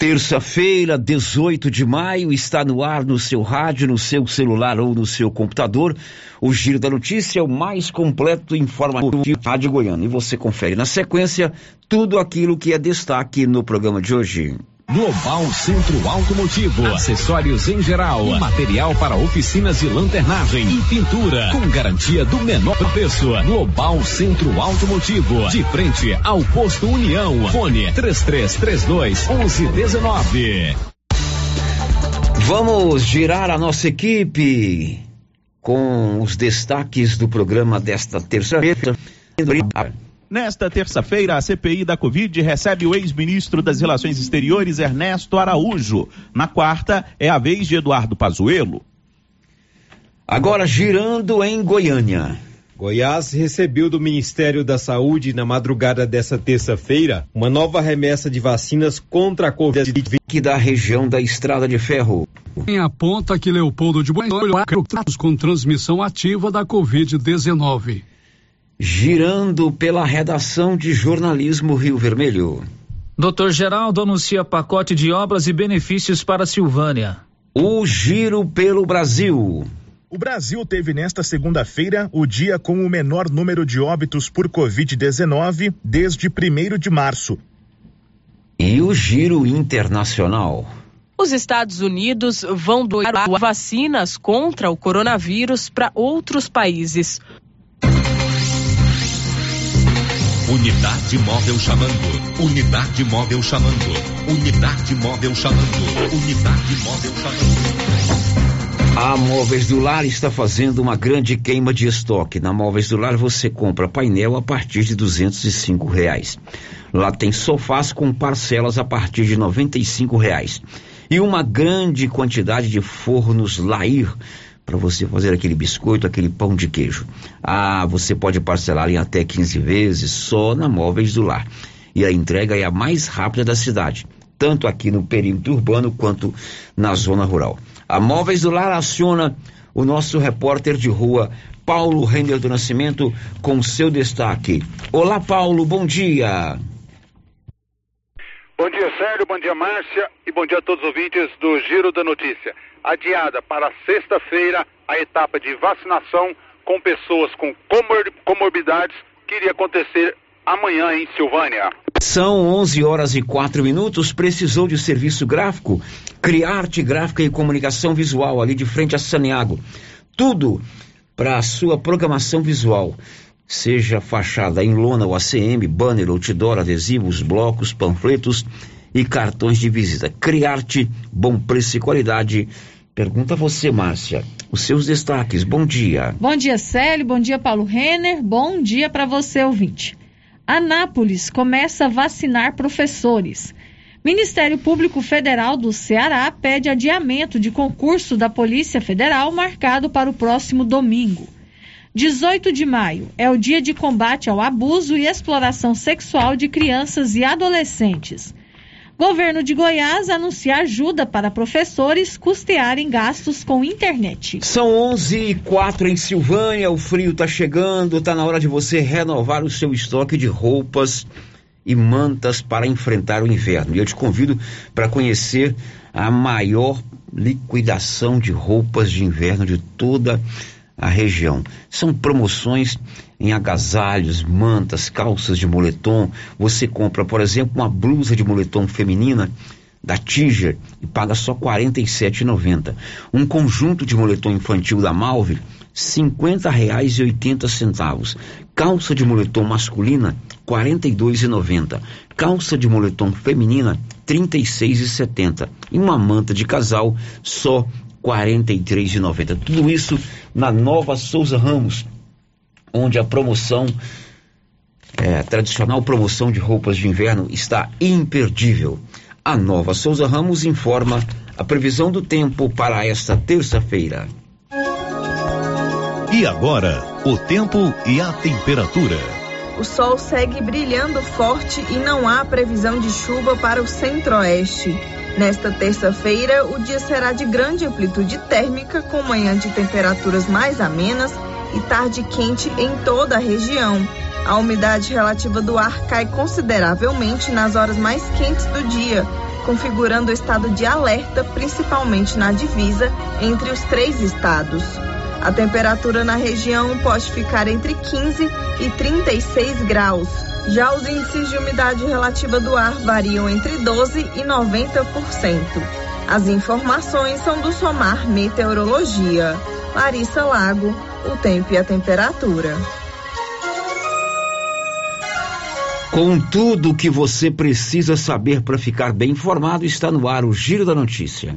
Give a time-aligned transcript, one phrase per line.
[0.00, 5.04] Terça-feira, 18 de maio, está no ar no seu rádio, no seu celular ou no
[5.04, 5.94] seu computador.
[6.40, 10.06] O Giro da Notícia é o mais completo informativo de Rádio Goiânia.
[10.06, 11.52] E você confere na sequência
[11.86, 14.56] tudo aquilo que é destaque no programa de hoje.
[14.92, 22.24] Global Centro Automotivo, acessórios em geral, material para oficinas de lanternagem e pintura, com garantia
[22.24, 23.30] do menor preço.
[23.44, 27.48] Global Centro Automotivo, de frente ao posto União.
[27.52, 30.76] Fone 3332 1119.
[32.40, 34.98] Vamos girar a nossa equipe
[35.60, 38.96] com os destaques do programa desta terça-feira.
[40.30, 46.08] Nesta terça-feira, a CPI da Covid recebe o ex-ministro das Relações Exteriores, Ernesto Araújo.
[46.32, 48.80] Na quarta, é a vez de Eduardo Pazuello.
[50.28, 52.38] Agora, girando em Goiânia.
[52.76, 59.00] Goiás recebeu do Ministério da Saúde, na madrugada dessa terça-feira, uma nova remessa de vacinas
[59.00, 59.92] contra a Covid
[60.28, 62.28] que da região da Estrada de Ferro.
[62.68, 64.30] Em aponta que Leopoldo de Bueno
[65.18, 68.09] com transmissão ativa da Covid-19
[68.82, 72.64] girando pela redação de jornalismo Rio Vermelho.
[73.16, 77.18] Doutor Geraldo anuncia pacote de obras e benefícios para Silvânia.
[77.54, 79.66] O giro pelo Brasil.
[80.08, 85.74] O Brasil teve nesta segunda-feira o dia com o menor número de óbitos por Covid-19
[85.84, 87.38] desde 1 de março.
[88.58, 90.66] E o giro internacional.
[91.18, 97.20] Os Estados Unidos vão doar vacinas contra o coronavírus para outros países.
[100.50, 102.42] Unidade móvel chamando.
[102.42, 104.28] Unidade móvel chamando.
[104.28, 106.12] Unidade móvel chamando.
[106.12, 108.40] Unidade móvel chamando.
[108.96, 112.40] A Móveis do Lar está fazendo uma grande queima de estoque.
[112.40, 116.36] Na Móveis do Lar você compra painel a partir de duzentos e cinco reais.
[116.92, 120.60] Lá tem sofás com parcelas a partir de noventa e cinco reais.
[121.08, 124.12] E uma grande quantidade de fornos Lair
[124.70, 127.04] para você fazer aquele biscoito, aquele pão de queijo.
[127.42, 131.44] Ah, você pode parcelar em até 15 vezes só na Móveis do Lar.
[131.92, 134.06] E a entrega é a mais rápida da cidade,
[134.38, 136.32] tanto aqui no perímetro urbano quanto
[136.76, 137.58] na zona rural.
[137.88, 139.36] A Móveis do Lar aciona
[139.74, 141.32] o nosso repórter de rua,
[141.66, 144.62] Paulo Render do Nascimento, com seu destaque.
[144.92, 146.56] Olá, Paulo, bom dia.
[148.56, 151.90] Bom dia, Sérgio, bom dia, Márcia, e bom dia a todos os ouvintes do Giro
[151.90, 158.96] da Notícia adiada para sexta-feira a etapa de vacinação com pessoas com comor comorbidades
[159.26, 161.70] que iria acontecer amanhã em Silvânia.
[162.00, 164.12] São 11 horas e 4 minutos.
[164.12, 165.80] Precisou de serviço gráfico?
[166.20, 169.58] Criarte Gráfica e Comunicação Visual, ali de frente a Saniago.
[170.16, 170.60] Tudo
[171.14, 172.94] para a sua programação visual.
[173.46, 178.44] Seja fachada em lona ou ACM, banner, outdoor, adesivos, blocos, panfletos
[178.94, 180.08] e cartões de visita.
[180.08, 182.48] Criarte, bom preço e qualidade.
[182.94, 185.44] Pergunta você, Márcia, os seus destaques.
[185.44, 186.14] Bom dia.
[186.20, 187.06] Bom dia, Célio.
[187.06, 188.22] Bom dia, Paulo Renner.
[188.22, 189.96] Bom dia para você, ouvinte.
[190.46, 193.54] Anápolis começa a vacinar professores.
[194.04, 200.14] Ministério Público Federal do Ceará pede adiamento de concurso da Polícia Federal marcado para o
[200.14, 201.28] próximo domingo.
[201.94, 207.14] 18 de maio é o dia de combate ao abuso e exploração sexual de crianças
[207.14, 208.34] e adolescentes.
[209.00, 214.40] Governo de Goiás anuncia ajuda para professores custearem gastos com internet.
[214.42, 218.78] São 11 e 4 em Silvânia, o frio está chegando, está na hora de você
[218.80, 221.06] renovar o seu estoque de roupas
[221.64, 223.74] e mantas para enfrentar o inverno.
[223.74, 224.38] E eu te convido
[224.74, 225.56] para conhecer
[225.94, 226.78] a maior
[227.10, 231.44] liquidação de roupas de inverno de toda a a região.
[231.68, 232.78] São promoções
[233.20, 236.10] em agasalhos, mantas, calças de moletom.
[236.38, 239.30] Você compra, por exemplo, uma blusa de moletom feminina
[239.84, 242.74] da Tiger e paga só R$ 47,90.
[243.12, 245.40] Um conjunto de moletom infantil da Malve, R$
[245.74, 248.16] 50,80.
[248.54, 250.16] Calça de moletom masculina,
[250.48, 251.78] R$ 42,90.
[252.16, 253.78] Calça de moletom feminina,
[254.08, 255.46] R$ 36,70.
[255.70, 257.66] E uma manta de casal, só
[258.02, 259.38] 43,90.
[259.44, 259.98] Tudo isso
[260.34, 261.86] na Nova Souza Ramos,
[262.72, 263.66] onde a promoção,
[264.96, 268.78] é, a tradicional promoção de roupas de inverno está imperdível.
[269.24, 271.04] A Nova Souza Ramos informa
[271.36, 274.08] a previsão do tempo para esta terça-feira.
[276.12, 278.98] E agora, o tempo e a temperatura.
[279.58, 284.99] o sol segue brilhando forte e não há previsão de chuva para o centro-oeste.
[285.20, 291.12] Nesta terça-feira, o dia será de grande amplitude térmica, com manhã de temperaturas mais amenas
[291.54, 293.86] e tarde quente em toda a região.
[294.24, 299.06] A umidade relativa do ar cai consideravelmente nas horas mais quentes do dia,
[299.44, 302.90] configurando o estado de alerta, principalmente na divisa
[303.20, 304.64] entre os três estados.
[305.22, 308.30] A temperatura na região pode ficar entre 15
[308.60, 310.08] e 36 graus.
[310.48, 315.40] Já os índices de umidade relativa do ar variam entre 12 e 90%.
[316.08, 319.36] As informações são do Somar Meteorologia.
[319.74, 320.74] Larissa Lago,
[321.04, 322.56] o tempo e a temperatura.
[325.90, 330.32] Com tudo o que você precisa saber para ficar bem informado, está no ar o
[330.32, 331.36] Giro da Notícia.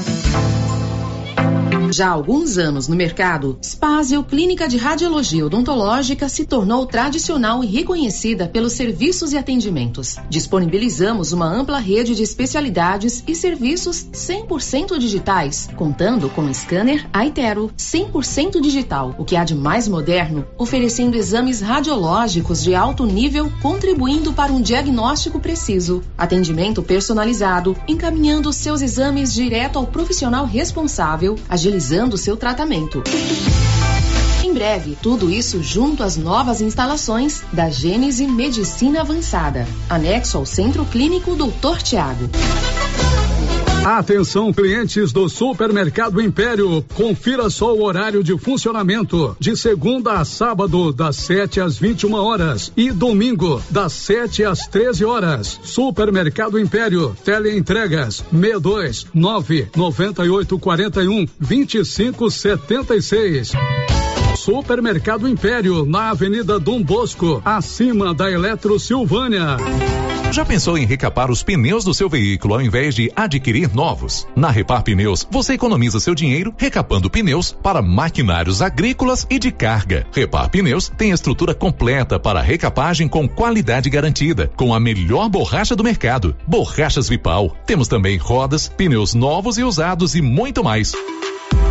[1.93, 7.67] Já há alguns anos no mercado, Spazio Clínica de Radiologia Odontológica se tornou tradicional e
[7.67, 10.15] reconhecida pelos serviços e atendimentos.
[10.29, 18.61] Disponibilizamos uma ampla rede de especialidades e serviços 100% digitais, contando com scanner Aitero 100%
[18.61, 24.53] digital, o que há de mais moderno, oferecendo exames radiológicos de alto nível, contribuindo para
[24.53, 31.80] um diagnóstico preciso, atendimento personalizado, encaminhando seus exames direto ao profissional responsável, agilizando
[32.13, 33.03] o seu tratamento.
[34.43, 40.85] Em breve, tudo isso junto às novas instalações da Gênese Medicina Avançada, anexo ao Centro
[40.85, 41.81] Clínico Dr.
[41.81, 42.29] Tiago.
[43.83, 46.85] Atenção, clientes do Supermercado Império.
[46.93, 49.35] Confira só o horário de funcionamento.
[49.39, 52.71] De segunda a sábado, das 7 às 21 horas.
[52.77, 55.59] E domingo, das 7 às 13 horas.
[55.63, 57.17] Supermercado Império.
[57.25, 63.51] Teleentregas 62 9 98 41 25 76.
[64.41, 69.57] Supermercado Império, na Avenida Dom Bosco, acima da Eletro Silvânia.
[70.31, 74.27] Já pensou em recapar os pneus do seu veículo ao invés de adquirir novos?
[74.35, 80.07] Na Repar Pneus, você economiza seu dinheiro recapando pneus para maquinários agrícolas e de carga.
[80.11, 85.83] Repar Pneus tem estrutura completa para recapagem com qualidade garantida, com a melhor borracha do
[85.83, 86.35] mercado.
[86.47, 87.55] Borrachas Vipal.
[87.67, 90.93] Temos também rodas, pneus novos e usados e muito mais.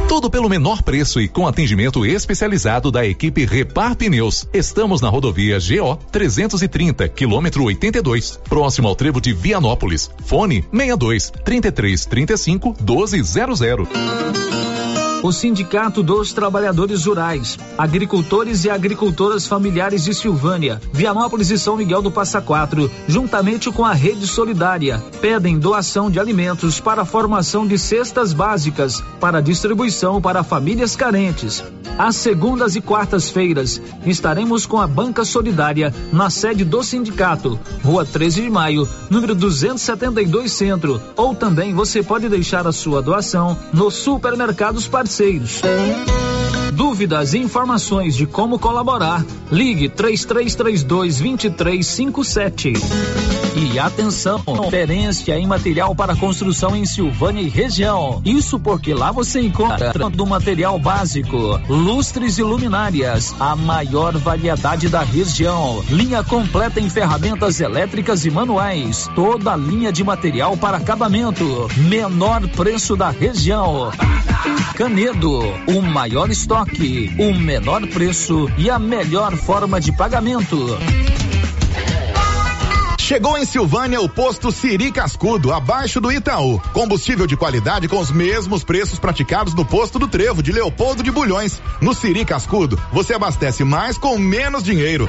[0.08, 4.48] Tudo pelo menor preço e com atendimento especializado da equipe Repar Pneus.
[4.52, 10.10] Estamos na rodovia GO 330, quilômetro 82, próximo ao trevo de Vianópolis.
[10.24, 14.79] Fone 62 33 35 1200.
[15.22, 22.00] O Sindicato dos Trabalhadores Rurais, Agricultores e Agricultoras Familiares de Silvânia, Vianópolis e São Miguel
[22.00, 27.66] do Passa Quatro, juntamente com a Rede Solidária, pedem doação de alimentos para a formação
[27.66, 31.62] de cestas básicas para distribuição para famílias carentes.
[31.98, 38.40] Às segundas e quartas-feiras, estaremos com a Banca Solidária na sede do sindicato, Rua 13
[38.40, 44.88] de Maio, número 272 Centro, ou também você pode deixar a sua doação nos supermercados
[44.88, 45.09] parceiros.
[46.72, 52.72] Dúvidas e informações de como colaborar, ligue 3332 2357.
[53.56, 58.22] E atenção, conferência em material para construção em Silvânia e região.
[58.24, 65.02] Isso porque lá você encontra do material básico, lustres e luminárias, a maior variedade da
[65.02, 71.68] região, linha completa em ferramentas elétricas e manuais, toda a linha de material para acabamento,
[71.76, 73.90] menor preço da região.
[74.74, 80.78] Canedo, o maior estoque, o menor preço e a melhor forma de pagamento.
[82.98, 86.60] Chegou em Silvânia o posto Siri Cascudo, abaixo do Itaú.
[86.72, 91.10] Combustível de qualidade com os mesmos preços praticados no posto do Trevo de Leopoldo de
[91.10, 91.60] Bulhões.
[91.80, 95.08] No Siri Cascudo, você abastece mais com menos dinheiro.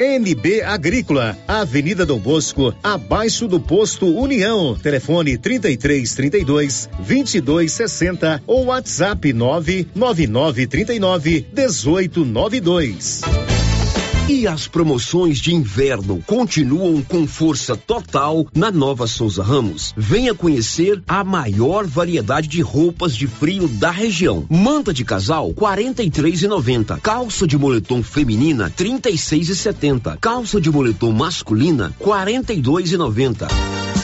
[0.00, 4.76] NB Agrícola, Avenida Dom Bosco, abaixo do posto União.
[4.76, 13.43] Telefone 33 32 22 60 ou WhatsApp 999 39 18 92.
[14.26, 19.92] E as promoções de inverno continuam com força total na Nova Souza Ramos.
[19.94, 24.46] Venha conhecer a maior variedade de roupas de frio da região.
[24.48, 27.00] Manta de casal 43,90.
[27.00, 30.16] Calça de moletom feminina 36,70.
[30.18, 33.48] Calça de moletom masculina 42,90.
[33.50, 34.03] E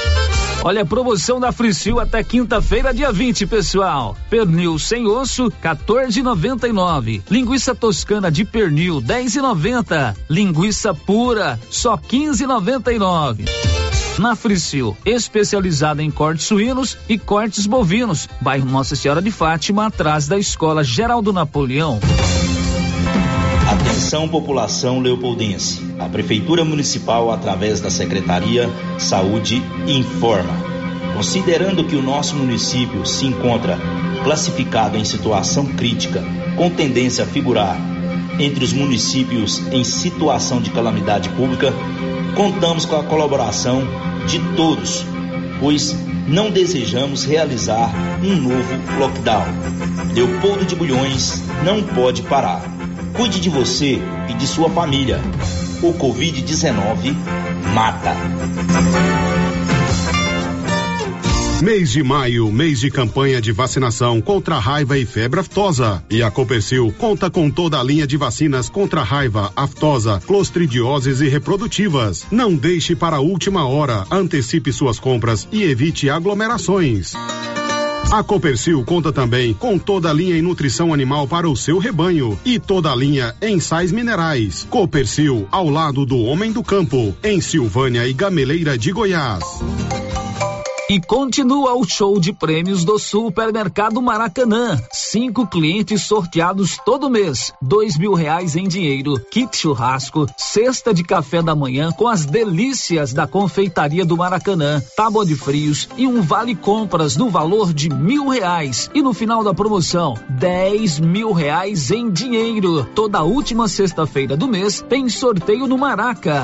[0.63, 4.15] Olha a promoção da Fricil até quinta-feira, dia 20, pessoal.
[4.29, 7.23] Pernil sem osso, 14,99.
[7.31, 10.15] Linguiça toscana de pernil, 10,90.
[10.29, 13.49] Linguiça pura, só 15,99.
[14.19, 18.29] Na Fricil, especializada em cortes suínos e cortes bovinos.
[18.39, 21.99] Bairro Nossa Senhora de Fátima, atrás da Escola Geraldo Napoleão.
[23.81, 25.81] Atenção população leopoldense.
[25.97, 28.69] A Prefeitura Municipal, através da Secretaria
[28.99, 30.53] Saúde, informa.
[31.15, 33.79] Considerando que o nosso município se encontra
[34.23, 36.23] classificado em situação crítica,
[36.55, 37.75] com tendência a figurar
[38.39, 41.73] entre os municípios em situação de calamidade pública,
[42.35, 43.81] contamos com a colaboração
[44.27, 45.03] de todos,
[45.59, 45.95] pois
[46.27, 47.91] não desejamos realizar
[48.23, 49.45] um novo lockdown.
[50.13, 52.80] Leopoldo de Bulhões não pode parar.
[53.13, 53.99] Cuide de você
[54.29, 55.19] e de sua família.
[55.81, 57.15] O Covid-19
[57.73, 58.15] mata.
[61.61, 66.03] Mês de maio, mês de campanha de vacinação contra raiva e febre aftosa.
[66.09, 71.27] E a Copercil conta com toda a linha de vacinas contra raiva, aftosa, clostridioses e
[71.27, 72.25] reprodutivas.
[72.31, 74.05] Não deixe para a última hora.
[74.09, 77.13] Antecipe suas compras e evite aglomerações.
[78.11, 82.37] A Copercil conta também com toda a linha em nutrição animal para o seu rebanho
[82.43, 84.67] e toda a linha em sais minerais.
[84.69, 89.45] Copercil, ao lado do homem do campo, em Silvânia e Gameleira de Goiás.
[90.91, 94.77] E continua o show de prêmios do Supermercado Maracanã.
[94.91, 97.53] Cinco clientes sorteados todo mês.
[97.61, 103.13] Dois mil reais em dinheiro, kit churrasco, cesta de café da manhã com as delícias
[103.13, 108.27] da confeitaria do Maracanã, tábua de frios e um vale compras no valor de mil
[108.27, 108.89] reais.
[108.93, 112.83] E no final da promoção, dez mil reais em dinheiro.
[112.93, 116.43] Toda última sexta-feira do mês tem sorteio no Maraca.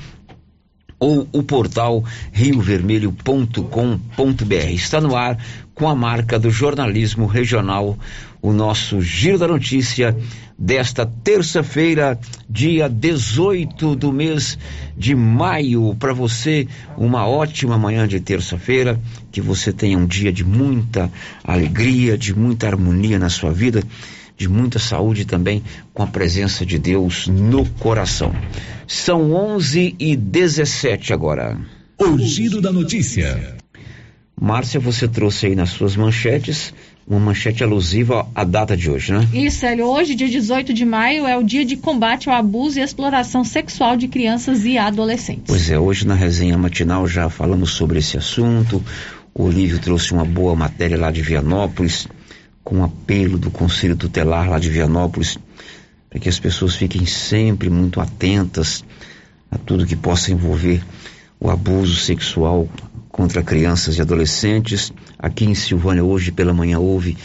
[0.99, 4.71] Ou o portal riovermelho.com.br.
[4.71, 5.37] Está no ar
[5.73, 7.97] com a marca do jornalismo regional,
[8.41, 10.15] o nosso Giro da Notícia
[10.57, 12.17] desta terça-feira,
[12.49, 14.57] dia 18 do mês
[14.97, 15.95] de maio.
[15.99, 18.99] Para você, uma ótima manhã de terça-feira,
[19.31, 21.11] que você tenha um dia de muita
[21.43, 23.83] alegria, de muita harmonia na sua vida,
[24.37, 25.63] de muita saúde também,
[25.93, 28.33] com a presença de Deus no coração.
[28.87, 31.57] São 11 e 17 agora.
[31.99, 33.55] O Giro da Notícia.
[34.39, 36.73] Márcia, você trouxe aí nas suas manchetes
[37.07, 39.27] uma manchete alusiva à data de hoje, né?
[39.31, 39.85] Isso, Hélio.
[39.85, 43.95] Hoje, dia 18 de maio, é o dia de combate ao abuso e exploração sexual
[43.95, 45.45] de crianças e adolescentes.
[45.47, 48.83] Pois é, hoje na resenha matinal já falamos sobre esse assunto.
[49.33, 52.07] O Olívio trouxe uma boa matéria lá de Vianópolis,
[52.65, 55.37] com apelo do Conselho Tutelar lá de Vianópolis,
[56.09, 58.83] para que as pessoas fiquem sempre muito atentas
[59.51, 60.83] a tudo que possa envolver
[61.39, 62.67] o abuso sexual
[63.09, 64.91] contra crianças e adolescentes.
[65.19, 67.15] Aqui em Silvânia, hoje pela manhã, houve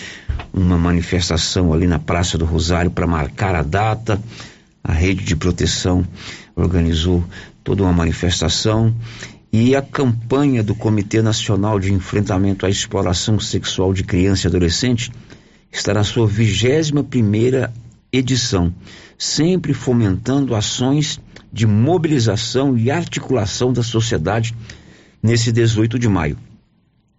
[0.52, 4.22] uma manifestação ali na Praça do Rosário para marcar a data.
[4.84, 6.06] A rede de proteção
[6.54, 7.24] organizou
[7.64, 8.94] toda uma manifestação
[9.50, 15.10] e a campanha do Comitê Nacional de Enfrentamento à Exploração Sexual de Criança e Adolescente
[15.70, 17.72] está na sua 21 primeira
[18.12, 18.74] edição,
[19.16, 21.20] sempre fomentando ações
[21.52, 24.54] de mobilização e articulação da sociedade
[25.22, 26.36] nesse 18 de maio,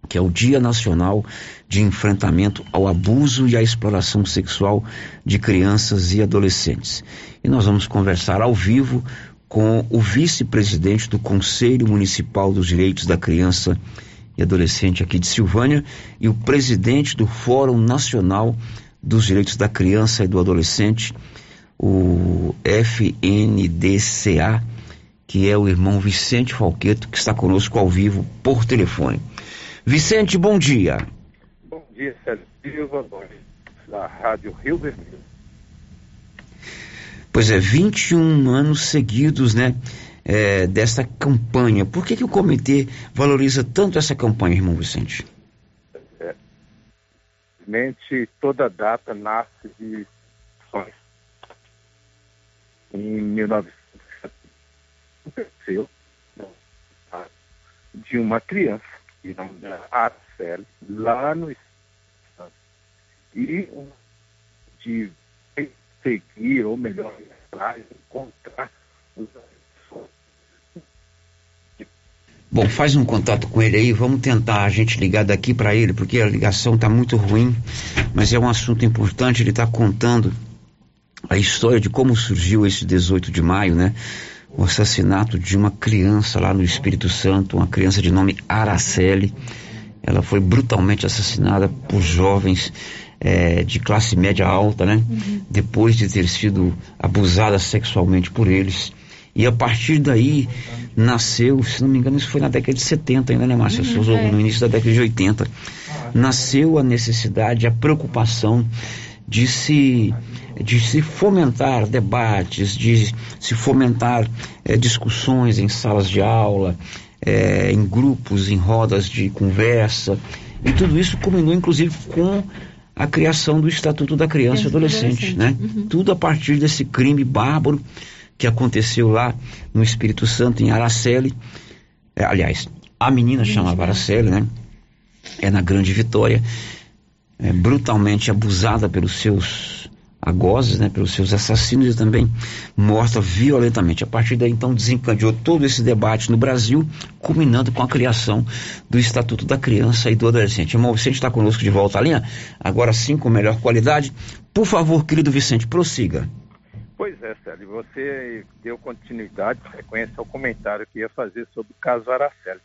[0.08, 1.24] que é o Dia Nacional
[1.68, 4.84] de Enfrentamento ao Abuso e à Exploração Sexual
[5.24, 7.02] de Crianças e Adolescentes.
[7.42, 9.02] E nós vamos conversar ao vivo
[9.48, 15.84] com o vice-presidente do Conselho Municipal dos Direitos da Criança e Adolescente aqui de Silvânia
[16.18, 18.56] e o presidente do Fórum Nacional
[19.02, 21.12] dos Direitos da Criança e do Adolescente,
[21.78, 24.62] o FNDCA,
[25.26, 29.20] que é o irmão Vicente Falqueto, que está conosco ao vivo por telefone.
[29.84, 30.98] Vicente, bom dia.
[31.68, 33.40] Bom dia, Sérgio Silva, bom dia,
[33.88, 35.18] da Rádio Rio Vermelho.
[37.32, 39.74] Pois é, 21 anos seguidos, né,
[40.24, 41.84] é, dessa campanha.
[41.84, 45.26] Por que, que o comitê valoriza tanto essa campanha, irmão Vicente?
[46.20, 46.34] É,
[47.58, 50.06] simplesmente toda data nasce de
[52.94, 53.72] em 1900
[55.24, 55.88] aconteceu
[57.94, 58.84] de uma criança,
[59.22, 61.54] de nome da Arcele, lá no.
[63.34, 63.68] E
[64.80, 65.10] de
[66.02, 67.14] seguir, ou melhor,
[68.08, 68.70] encontrar
[69.16, 69.28] os
[72.52, 75.94] Bom, faz um contato com ele aí, vamos tentar a gente ligar daqui para ele,
[75.94, 77.56] porque a ligação está muito ruim,
[78.14, 80.32] mas é um assunto importante, ele está contando
[81.30, 83.94] a história de como surgiu esse 18 de maio, né?
[84.56, 89.32] o assassinato de uma criança lá no Espírito Santo, uma criança de nome Araceli.
[90.02, 92.72] Ela foi brutalmente assassinada por jovens
[93.20, 95.02] é, de classe média alta, né?
[95.08, 95.40] Uhum.
[95.48, 98.92] Depois de ter sido abusada sexualmente por eles.
[99.34, 100.48] E a partir daí
[100.94, 103.82] nasceu, se não me engano, isso foi na década de 70 ainda, né, Márcia?
[103.82, 104.30] Uhum, é.
[104.30, 105.46] No início da década de 80.
[106.14, 108.66] Nasceu a necessidade, a preocupação
[109.26, 110.14] de se
[110.62, 114.28] de se fomentar debates, de se fomentar
[114.62, 116.76] é, discussões em salas de aula,
[117.24, 120.18] é, em grupos, em rodas de conversa.
[120.62, 122.44] E tudo isso culminou, inclusive, com
[122.94, 125.56] a criação do Estatuto da Criança e Adolescente, né?
[125.58, 125.86] Uhum.
[125.86, 127.80] Tudo a partir desse crime bárbaro
[128.42, 129.32] que aconteceu lá
[129.72, 131.32] no Espírito Santo, em Araceli.
[132.16, 134.44] É, aliás, a menina chamava Araceli, né?
[135.38, 136.42] É na Grande Vitória.
[137.38, 139.88] É, brutalmente abusada pelos seus
[140.20, 142.28] agoses, né, pelos seus assassinos e também
[142.76, 144.02] morta violentamente.
[144.02, 146.84] A partir daí, então, desencadeou todo esse debate no Brasil,
[147.20, 148.44] culminando com a criação
[148.90, 150.74] do Estatuto da Criança e do Adolescente.
[150.74, 152.24] Irmão Vicente está conosco de volta à linha,
[152.58, 154.12] agora sim com melhor qualidade.
[154.52, 156.28] Por favor, querido Vicente, prossiga.
[157.02, 162.08] Pois é, Célio, você deu continuidade, sequência ao comentário que ia fazer sobre o caso
[162.08, 162.60] Araceli.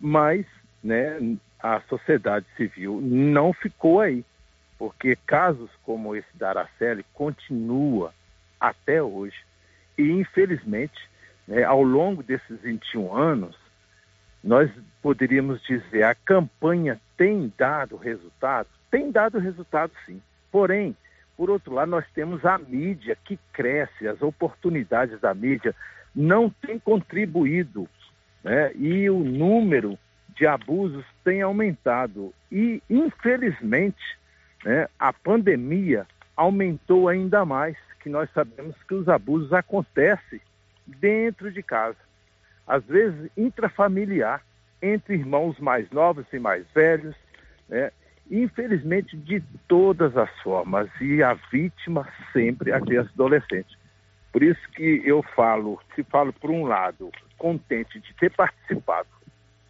[0.00, 0.44] Mas,
[0.82, 4.24] né, a sociedade civil não ficou aí
[4.76, 8.12] porque casos como esse da Araceli continua
[8.58, 9.36] até hoje.
[9.96, 11.08] E infelizmente
[11.46, 13.56] né, ao longo desses 21 anos
[14.42, 14.68] nós
[15.00, 18.68] poderíamos dizer a campanha tem dado resultado?
[18.90, 20.20] Tem dado resultado sim.
[20.50, 20.96] Porém
[21.40, 25.74] por outro lado nós temos a mídia que cresce as oportunidades da mídia
[26.14, 27.88] não têm contribuído
[28.44, 29.98] né, e o número
[30.36, 34.18] de abusos tem aumentado e infelizmente
[34.62, 40.42] né, a pandemia aumentou ainda mais, que nós sabemos que os abusos acontecem
[40.86, 41.96] dentro de casa.
[42.66, 44.44] às vezes intrafamiliar,
[44.82, 47.16] entre irmãos mais novos e mais velhos,
[47.66, 47.90] né?
[48.30, 53.78] Infelizmente de todas as formas, e a vítima sempre a criança e adolescente.
[54.32, 59.08] Por isso que eu falo, se falo por um lado, contente de ter participado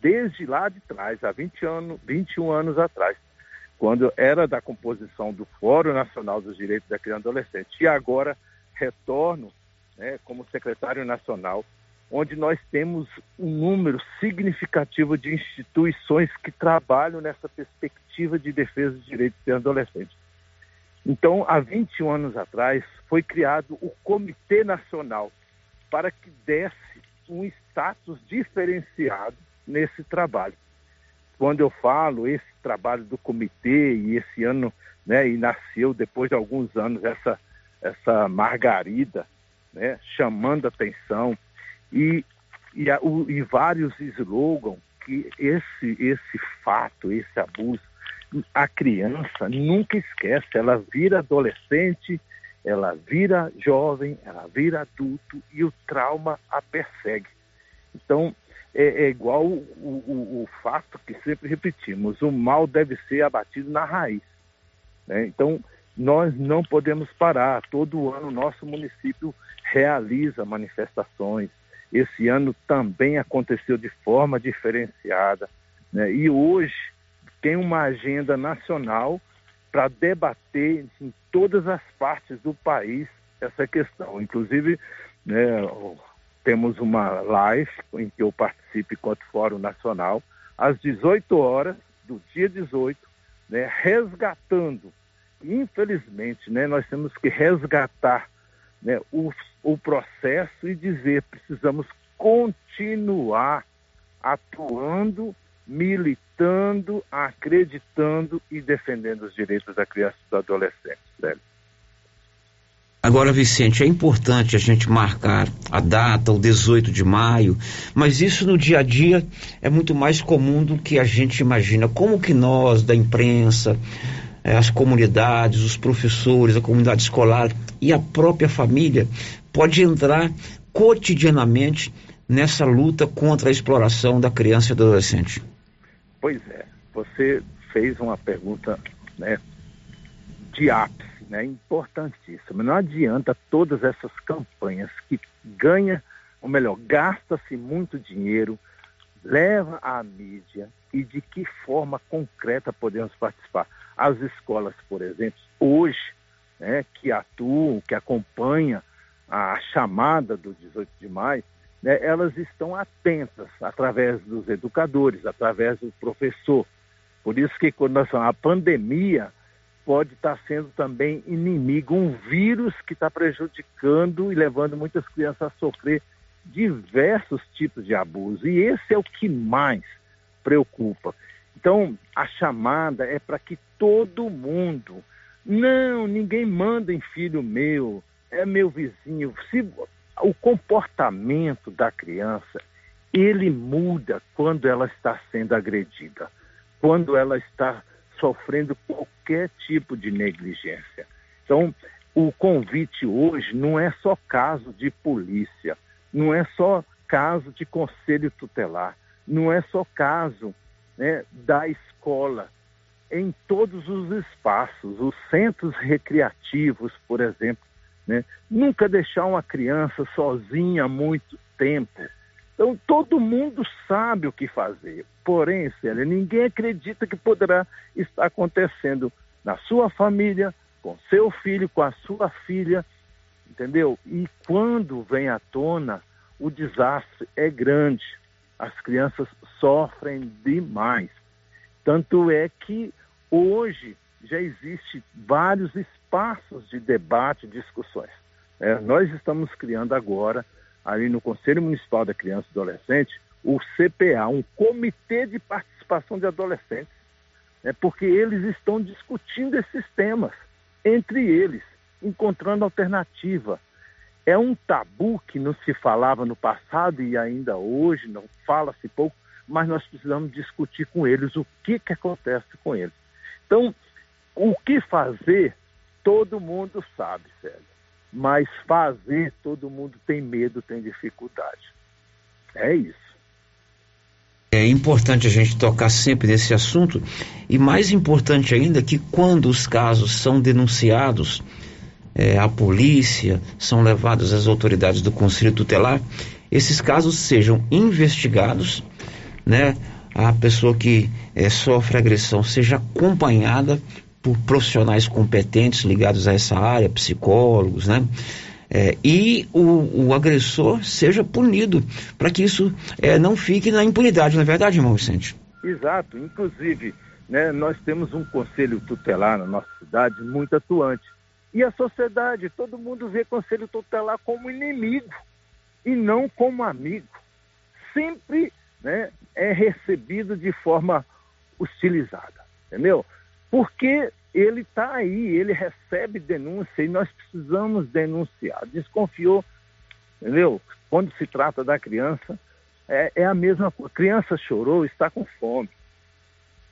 [0.00, 3.16] desde lá de trás, há 20 anos, 21 anos atrás,
[3.78, 7.68] quando era da composição do Fórum Nacional dos Direitos da Criança e Adolescente.
[7.80, 8.36] E agora
[8.74, 9.52] retorno
[9.96, 11.64] né, como secretário nacional,
[12.10, 19.06] onde nós temos um número significativo de instituições que trabalham nessa perspectiva de defesa dos
[19.06, 20.16] direitos da criança e adolescente.
[21.06, 25.32] Então, há 21 anos atrás, foi criado o Comitê Nacional
[25.90, 26.76] para que desse
[27.28, 30.54] um status diferenciado nesse trabalho.
[31.38, 34.72] Quando eu falo esse trabalho do comitê e esse ano,
[35.06, 37.38] né, e nasceu depois de alguns anos essa
[37.80, 39.26] essa margarida,
[39.72, 41.38] né, chamando atenção
[41.92, 42.24] e
[42.74, 42.86] e,
[43.28, 47.82] e vários slogans que esse esse fato, esse abuso,
[48.54, 52.20] a criança nunca esquece, ela vira adolescente,
[52.64, 57.28] ela vira jovem, ela vira adulto e o trauma a persegue.
[57.94, 58.34] Então,
[58.74, 63.70] é, é igual o, o, o, fato que sempre repetimos: o mal deve ser abatido
[63.70, 64.22] na raiz.
[65.06, 65.26] Né?
[65.26, 65.58] Então,
[65.96, 67.62] nós não podemos parar.
[67.68, 71.50] Todo ano, nosso município realiza manifestações.
[71.92, 75.48] Esse ano também aconteceu de forma diferenciada.
[75.92, 76.12] Né?
[76.12, 76.74] E hoje
[77.42, 79.20] tem uma agenda nacional
[79.72, 83.08] para debater em todas as partes do país
[83.40, 84.20] essa questão.
[84.20, 84.78] Inclusive,
[85.24, 85.62] né,
[86.44, 90.22] temos uma live em que eu participo enquanto Fórum Nacional,
[90.56, 92.98] às 18 horas do dia 18,
[93.48, 94.92] né, resgatando.
[95.42, 98.28] Infelizmente, né, nós temos que resgatar
[98.82, 99.00] né,
[99.62, 103.64] o processo e dizer precisamos continuar
[104.22, 105.34] atuando,
[105.66, 111.00] militando, acreditando e defendendo os direitos da criança e do adolescente.
[113.02, 117.56] Agora, Vicente, é importante a gente marcar a data, o 18 de maio,
[117.94, 119.26] mas isso no dia a dia
[119.62, 121.88] é muito mais comum do que a gente imagina.
[121.88, 123.78] Como que nós, da imprensa,
[124.44, 129.08] eh, as comunidades, os professores, a comunidade escolar e a própria família
[129.52, 130.30] pode entrar
[130.72, 131.92] cotidianamente
[132.28, 135.42] nessa luta contra a exploração da criança e do adolescente?
[136.20, 138.78] Pois é, você fez uma pergunta
[139.18, 139.38] né,
[140.52, 142.62] de ápice né, importantíssima.
[142.62, 146.02] Não adianta todas essas campanhas que ganha,
[146.42, 148.58] ou melhor, gasta-se muito dinheiro,
[149.24, 153.66] leva à mídia e de que forma concreta podemos participar.
[153.96, 155.98] As escolas, por exemplo, hoje,
[156.58, 158.82] né, que atuam, que acompanham
[159.30, 161.44] a chamada do 18 de maio,
[161.82, 166.66] né, elas estão atentas através dos educadores, através do professor.
[167.22, 169.32] Por isso que quando nós falamos a pandemia,
[169.84, 175.58] pode estar sendo também inimigo, um vírus que está prejudicando e levando muitas crianças a
[175.58, 176.02] sofrer
[176.44, 178.46] diversos tipos de abuso.
[178.46, 179.82] E esse é o que mais
[180.42, 181.14] preocupa.
[181.56, 185.02] Então, a chamada é para que todo mundo,
[185.44, 189.34] não, ninguém manda em filho meu, é meu vizinho.
[189.50, 189.60] Se
[190.22, 192.60] o comportamento da criança,
[193.12, 196.30] ele muda quando ela está sendo agredida,
[196.80, 197.82] quando ela está
[198.18, 201.06] sofrendo qualquer tipo de negligência.
[201.44, 201.74] Então,
[202.14, 205.76] o convite hoje não é só caso de polícia,
[206.12, 210.54] não é só caso de conselho tutelar, não é só caso
[210.96, 212.48] né, da escola.
[213.10, 217.64] Em todos os espaços, os centros recreativos, por exemplo,
[218.10, 222.02] né, nunca deixar uma criança sozinha muito tempo
[222.60, 225.06] então, todo mundo sabe o que fazer.
[225.24, 229.10] Porém, Célia, ninguém acredita que poderá estar acontecendo
[229.42, 232.84] na sua família, com seu filho, com a sua filha,
[233.48, 233.98] entendeu?
[234.04, 236.02] E quando vem à tona,
[236.38, 238.04] o desastre é grande.
[238.58, 239.26] As crianças
[239.58, 241.08] sofrem demais.
[241.82, 242.92] Tanto é que
[243.30, 248.10] hoje já existe vários espaços de debate e discussões.
[248.58, 250.44] É, nós estamos criando agora
[250.84, 256.26] ali no Conselho Municipal da Criança e Adolescente, o CPA, um comitê de participação de
[256.26, 256.92] adolescentes,
[257.62, 260.32] né, porque eles estão discutindo esses temas
[260.84, 261.62] entre eles,
[262.02, 263.58] encontrando alternativa.
[264.26, 269.16] É um tabu que não se falava no passado e ainda hoje não fala-se pouco,
[269.48, 272.94] mas nós precisamos discutir com eles o que, que acontece com eles.
[273.46, 273.74] Então,
[274.48, 275.54] o que fazer,
[276.02, 277.70] todo mundo sabe, Sérgio
[278.12, 281.72] mas fazer todo mundo tem medo, tem dificuldade.
[282.54, 282.98] É isso.
[284.52, 287.00] É importante a gente tocar sempre nesse assunto
[287.48, 291.40] e mais importante ainda que quando os casos são denunciados
[292.12, 296.00] é, à polícia, são levados às autoridades do Conselho Tutelar,
[296.50, 298.82] esses casos sejam investigados,
[299.46, 299.76] né?
[300.12, 303.80] A pessoa que é, sofre agressão seja acompanhada
[304.22, 308.06] por profissionais competentes ligados a essa área, psicólogos, né?
[308.72, 311.82] É, e o, o, agressor seja punido,
[312.16, 315.34] para que isso é, não fique na impunidade, não é verdade, irmão Vicente?
[315.64, 316.16] Exato.
[316.16, 316.94] Inclusive,
[317.28, 321.04] né, nós temos um conselho tutelar na nossa cidade muito atuante.
[321.52, 325.12] E a sociedade, todo mundo vê conselho tutelar como inimigo
[325.84, 327.08] e não como amigo.
[327.92, 328.52] Sempre
[328.82, 331.04] né, é recebido de forma
[331.58, 333.04] hostilizada, entendeu?
[333.50, 338.64] Porque ele está aí, ele recebe denúncia e nós precisamos denunciar.
[338.66, 339.44] Desconfiou,
[340.20, 340.60] entendeu?
[340.88, 342.38] Quando se trata da criança,
[342.88, 343.92] é, é a mesma coisa.
[343.94, 345.70] Criança chorou, está com fome.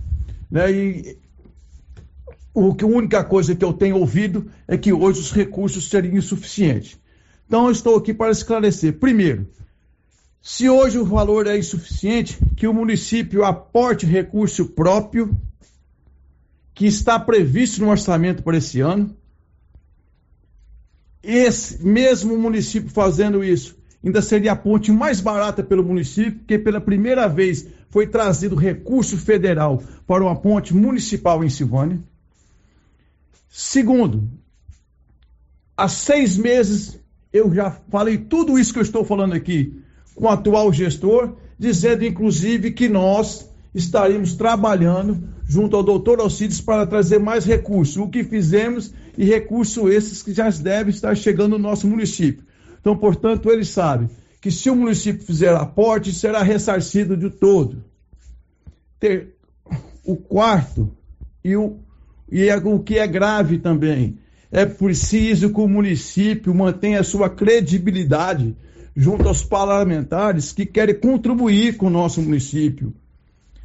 [0.50, 0.72] Né?
[0.72, 1.18] E
[2.56, 6.18] o que a única coisa que eu tenho ouvido é que hoje os recursos seriam
[6.18, 6.98] insuficientes.
[7.46, 8.94] Então eu estou aqui para esclarecer.
[8.94, 9.48] Primeiro,
[10.42, 15.38] se hoje o valor é insuficiente, que o município aporte recurso próprio
[16.82, 19.16] que está previsto no orçamento para esse ano.
[21.22, 26.82] Esse mesmo município fazendo isso, ainda seria a ponte mais barata pelo município, porque pela
[26.82, 32.00] primeira vez foi trazido recurso federal para uma ponte municipal em Silvânia.
[33.48, 34.28] Segundo,
[35.78, 37.00] há seis meses
[37.32, 39.84] eu já falei tudo isso que eu estou falando aqui
[40.16, 46.88] com o atual gestor, dizendo inclusive que nós estaríamos trabalhando junto ao doutor Alcides para
[46.88, 47.98] trazer mais recursos.
[47.98, 52.46] O que fizemos e recursos esses que já devem estar chegando no nosso município.
[52.80, 54.08] Então, portanto, ele sabe
[54.40, 57.84] que se o município fizer aporte, será ressarcido de todo.
[58.98, 59.36] Ter,
[60.06, 60.90] o quarto,
[61.44, 61.80] e, o,
[62.32, 67.30] e é, o que é grave também, é preciso que o município mantenha a sua
[67.30, 68.56] credibilidade
[68.96, 72.94] junto aos parlamentares que querem contribuir com o nosso município.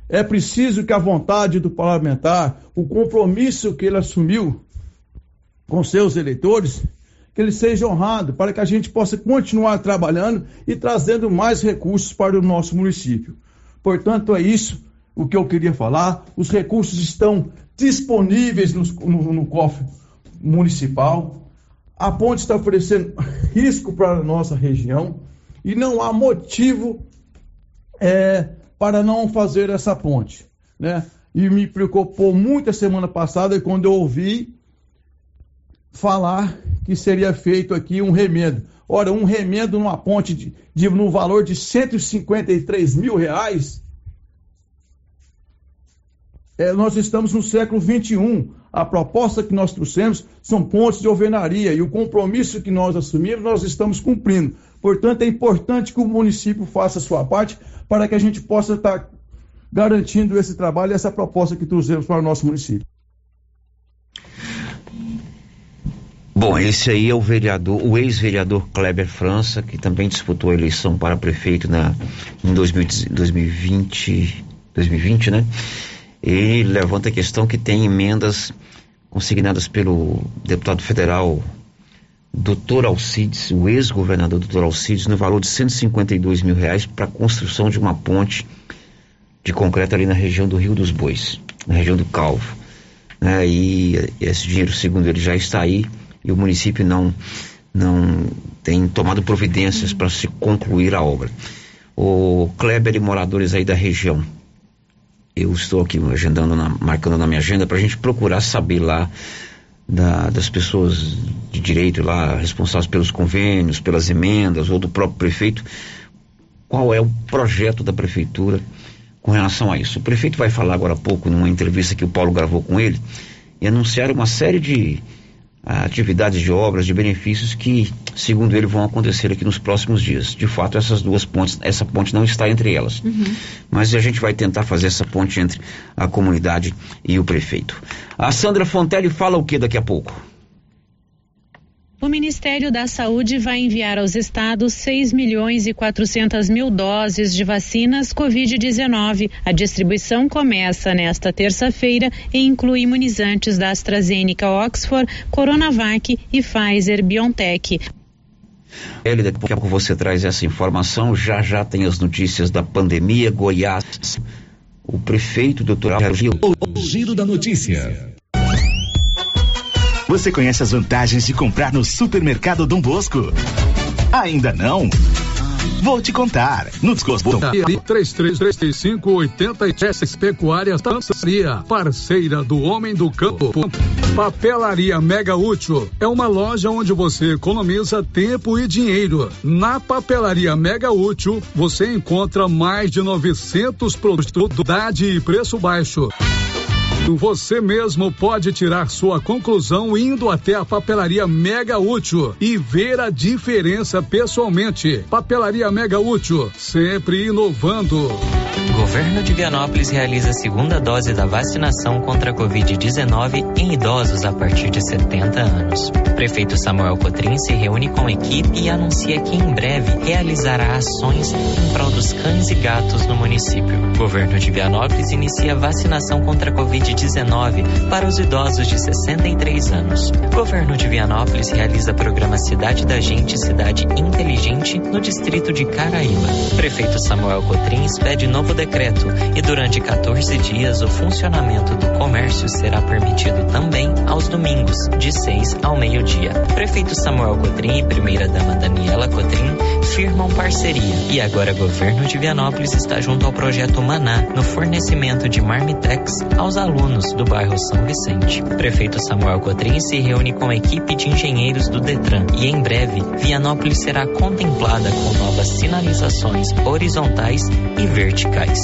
[0.08, 4.64] É preciso que a vontade do parlamentar, o compromisso que ele assumiu
[5.68, 6.82] com seus eleitores,
[7.34, 12.12] que ele seja honrado, para que a gente possa continuar trabalhando e trazendo mais recursos
[12.12, 13.36] para o nosso município.
[13.82, 14.84] Portanto, é isso
[15.14, 16.24] o que eu queria falar.
[16.36, 19.84] Os recursos estão disponíveis no, no, no cofre
[20.40, 21.50] municipal.
[21.96, 23.14] A ponte está oferecendo
[23.52, 25.20] risco para a nossa região
[25.64, 27.04] e não há motivo
[28.00, 30.46] é, para não fazer essa ponte,
[30.78, 31.06] né?
[31.34, 34.54] E me preocupou muito a semana passada quando eu ouvi
[35.92, 38.62] falar que seria feito aqui um remendo.
[38.88, 43.82] Ora, um remendo numa ponte de, de, no valor de 153 mil reais.
[46.56, 48.50] É, nós estamos no século 21.
[48.72, 53.42] A proposta que nós trouxemos são pontes de alvenaria e o compromisso que nós assumimos,
[53.42, 54.54] nós estamos cumprindo.
[54.80, 57.58] Portanto, é importante que o município faça a sua parte
[57.88, 59.08] para que a gente possa estar
[59.72, 62.86] garantindo esse trabalho e essa proposta que trouxemos para o nosso município.
[66.34, 70.98] Bom, esse aí é o vereador, o ex-vereador Kleber França, que também disputou a eleição
[70.98, 71.94] para prefeito na,
[72.44, 75.46] em 2020, 2020, né?
[76.22, 78.52] Ele levanta a questão que tem emendas
[79.08, 81.42] consignadas pelo deputado federal
[82.36, 82.84] Dr.
[82.84, 84.62] Alcides, o ex-governador Dr.
[84.62, 88.46] Alcides, no valor de 152 mil reais para a construção de uma ponte
[89.42, 92.54] de concreto ali na região do Rio dos Bois, na região do Calvo.
[93.18, 93.46] Né?
[93.46, 95.86] E esse dinheiro, segundo ele, já está aí
[96.22, 97.14] e o município não,
[97.72, 98.26] não
[98.62, 101.30] tem tomado providências para se concluir a obra.
[101.96, 104.22] O Kleber e moradores aí da região,
[105.34, 109.08] eu estou aqui agendando, na, marcando na minha agenda para a gente procurar saber lá
[109.88, 111.16] da, das pessoas
[111.50, 115.64] de direito lá responsáveis pelos convênios, pelas emendas ou do próprio prefeito,
[116.68, 118.60] qual é o projeto da prefeitura
[119.22, 119.98] com relação a isso.
[119.98, 123.00] O prefeito vai falar agora há pouco numa entrevista que o Paulo gravou com ele
[123.60, 125.02] e anunciar uma série de
[125.66, 130.28] atividades de obras, de benefícios que, segundo ele, vão acontecer aqui nos próximos dias.
[130.28, 133.02] De fato, essas duas pontes, essa ponte não está entre elas.
[133.02, 133.24] Uhum.
[133.68, 135.60] Mas a gente vai tentar fazer essa ponte entre
[135.96, 136.72] a comunidade
[137.04, 137.82] e o prefeito.
[138.16, 140.14] A Sandra Fontelli fala o que daqui a pouco?
[141.98, 147.42] O Ministério da Saúde vai enviar aos estados 6 milhões e 400 mil doses de
[147.42, 149.30] vacinas Covid-19.
[149.42, 157.80] A distribuição começa nesta terça-feira e inclui imunizantes da AstraZeneca Oxford, Coronavac e Pfizer BioNTech.
[159.02, 161.16] Ele, daqui a pouco você traz essa informação.
[161.16, 163.30] Já já tem as notícias da pandemia.
[163.30, 164.20] Goiás,
[164.84, 166.32] o prefeito, doutor Gil.
[166.42, 168.15] O giro da notícia.
[170.16, 173.30] Você conhece as vantagens de comprar no supermercado Dom Bosco?
[174.10, 174.88] Ainda não?
[175.82, 176.68] Vou te contar.
[176.80, 177.38] No desgosto.
[177.38, 183.52] 3335 87 Pecuária Tançaria, parceira do Homem do Campo.
[184.16, 189.30] Papelaria Mega Útil é uma loja onde você economiza tempo e dinheiro.
[189.44, 194.32] Na Papelaria Mega Útil, você encontra mais de 900 produtos
[194.94, 196.08] de preço baixo.
[197.14, 203.10] Você mesmo pode tirar sua conclusão indo até a papelaria Mega Útil e ver a
[203.10, 205.04] diferença pessoalmente.
[205.08, 208.10] Papelaria Mega Útil, sempre inovando.
[208.74, 214.32] Governo de Vianópolis realiza a segunda dose da vacinação contra a Covid-19 em idosos a
[214.32, 215.90] partir de 70 anos.
[216.16, 221.32] Prefeito Samuel Cotrim se reúne com a equipe e anuncia que em breve realizará ações
[221.32, 223.76] em prol dos cães e gatos no município.
[223.96, 226.95] Governo de Vianópolis inicia vacinação contra a Covid-19
[227.90, 230.10] para os idosos de 63 anos.
[230.34, 236.28] Governo de Vianópolis realiza programa Cidade da Gente, Cidade Inteligente no distrito de Caraíba.
[236.56, 242.80] Prefeito Samuel Cotrim expede novo decreto e durante 14 dias o funcionamento do comércio será
[242.80, 246.32] permitido também aos domingos, de 6 ao meio-dia.
[246.54, 249.56] Prefeito Samuel Cotrim e primeira-dama Daniela Cotrim
[249.94, 255.28] firmam parceria e agora o governo de Vianópolis está junto ao projeto Maná no fornecimento
[255.28, 258.42] de marmitex aos alunos do bairro São Vicente.
[258.42, 263.02] Prefeito Samuel Cotrim se reúne com a equipe de engenheiros do Detran e em breve
[263.18, 267.42] Vianópolis será contemplada com novas sinalizações horizontais
[267.76, 268.60] e verticais.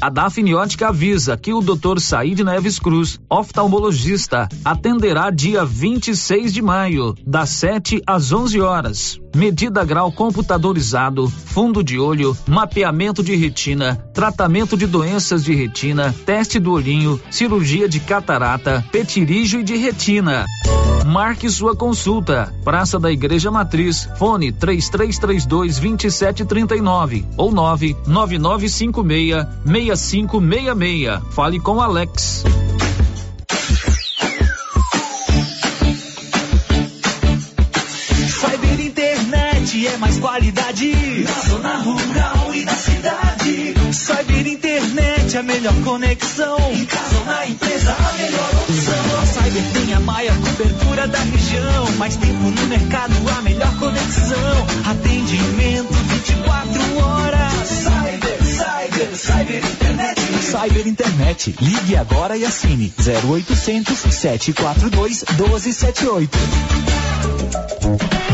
[0.00, 1.98] A Dafniótica avisa que o Dr.
[1.98, 9.20] Said Neves Cruz, oftalmologista, atenderá dia 26 de maio, das 7 às 11 horas.
[9.34, 16.60] Medida grau computadorizado, fundo de olho, mapeamento de retina, tratamento de doenças de retina, teste
[16.60, 20.46] do olhinho, cirurgia de catarata, petirígio e de retina.
[21.08, 22.52] Marque sua consulta.
[22.62, 31.34] Praça da Igreja Matriz, fone 3332 2739 ou 99956 6566.
[31.34, 32.44] Fale com Alex.
[38.28, 43.74] Cyber Internet é mais qualidade na zona rural e na cidade.
[43.94, 44.67] Cyber Internet
[45.38, 46.56] a melhor conexão.
[46.72, 49.20] Em casa ou na empresa, a melhor opção.
[49.22, 51.92] A Cyber tem a maior cobertura da região.
[51.96, 54.66] Mais tempo no mercado, a melhor conexão.
[54.84, 57.68] Atendimento 24 horas.
[57.68, 60.17] Cyber, Cyber, Cyber Internet.
[60.42, 61.54] Cyber Internet.
[61.60, 66.38] Ligue agora e assine 0800 742 1278.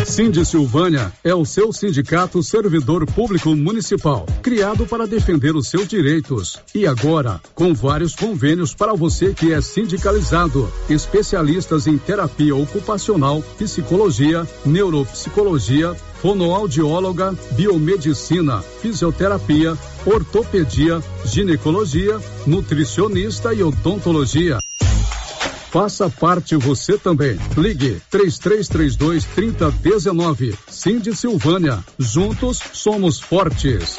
[0.05, 6.61] Cindy Silvânia é o seu sindicato servidor público municipal, criado para defender os seus direitos.
[6.75, 14.47] E agora, com vários convênios para você que é sindicalizado, especialistas em terapia ocupacional, psicologia,
[14.65, 24.59] neuropsicologia, fonoaudióloga, biomedicina, fisioterapia, ortopedia, ginecologia, nutricionista e odontologia.
[25.71, 27.39] Faça parte você também.
[27.59, 30.55] Ligue 3332 3019.
[30.67, 31.85] Cindy Silvânia.
[31.99, 33.99] Juntos somos fortes.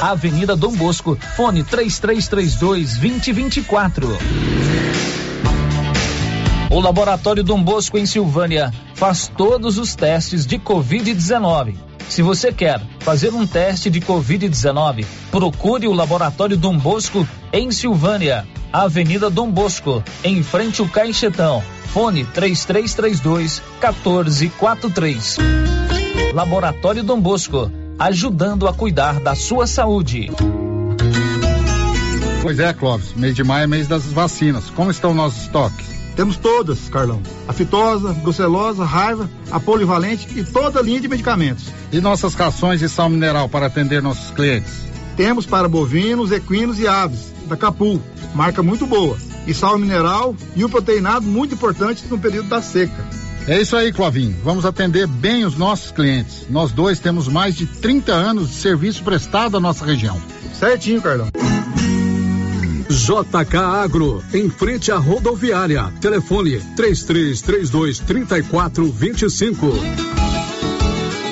[0.00, 4.18] Avenida Dom Bosco, fone 3332 2024.
[6.70, 11.76] O Laboratório Dom Bosco em Silvânia faz todos os testes de Covid-19.
[12.10, 18.46] Se você quer fazer um teste de Covid-19, procure o Laboratório Dom Bosco em Silvânia,
[18.70, 21.64] Avenida Dom Bosco, em frente ao Caixetão.
[21.86, 25.38] Fone 3332 1443.
[26.34, 30.30] Laboratório Dom Bosco ajudando a cuidar da sua saúde.
[32.42, 34.70] Pois é, Clóvis, mês de maio é mês das vacinas.
[34.70, 35.86] Como estão nossos estoques?
[36.14, 37.20] Temos todas, Carlão.
[37.46, 41.66] A fitosa, brucelosa, raiva, a polivalente e toda a linha de medicamentos.
[41.92, 44.86] E nossas rações de sal mineral para atender nossos clientes?
[45.16, 48.00] Temos para bovinos, equinos e aves, da Capu,
[48.34, 49.16] marca muito boa.
[49.46, 53.04] E sal mineral e o proteinado muito importante no período da seca.
[53.48, 54.36] É isso aí, Clovinho.
[54.42, 56.46] Vamos atender bem os nossos clientes.
[56.50, 60.20] Nós dois temos mais de 30 anos de serviço prestado à nossa região.
[60.52, 61.28] Certinho, Carlão.
[62.88, 65.92] JK Agro, em frente à rodoviária.
[66.00, 70.15] Telefone 3332 3425.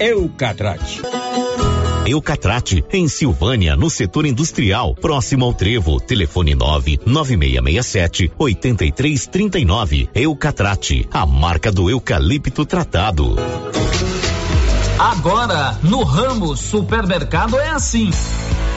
[0.00, 1.02] Eucatrate.
[2.06, 6.00] Eucatrate, em Silvânia, no setor industrial, próximo ao Trevo.
[6.00, 10.08] Telefone 99667 8339.
[10.14, 13.36] Eucatrate, a marca do eucalipto tratado.
[14.98, 18.10] Agora, no Ramos Supermercado é assim.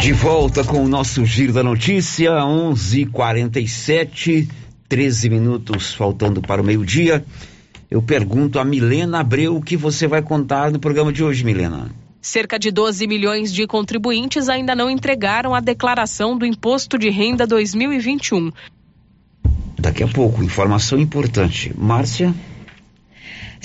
[0.00, 4.48] De volta com o nosso Giro da Notícia, 11:47,
[4.88, 7.24] 13 minutos faltando para o meio-dia.
[7.90, 11.90] Eu pergunto a Milena Abreu o que você vai contar no programa de hoje, Milena.
[12.20, 17.46] Cerca de 12 milhões de contribuintes ainda não entregaram a declaração do Imposto de Renda
[17.46, 18.50] 2021.
[19.78, 21.72] Daqui a pouco, informação importante.
[21.76, 22.34] Márcia?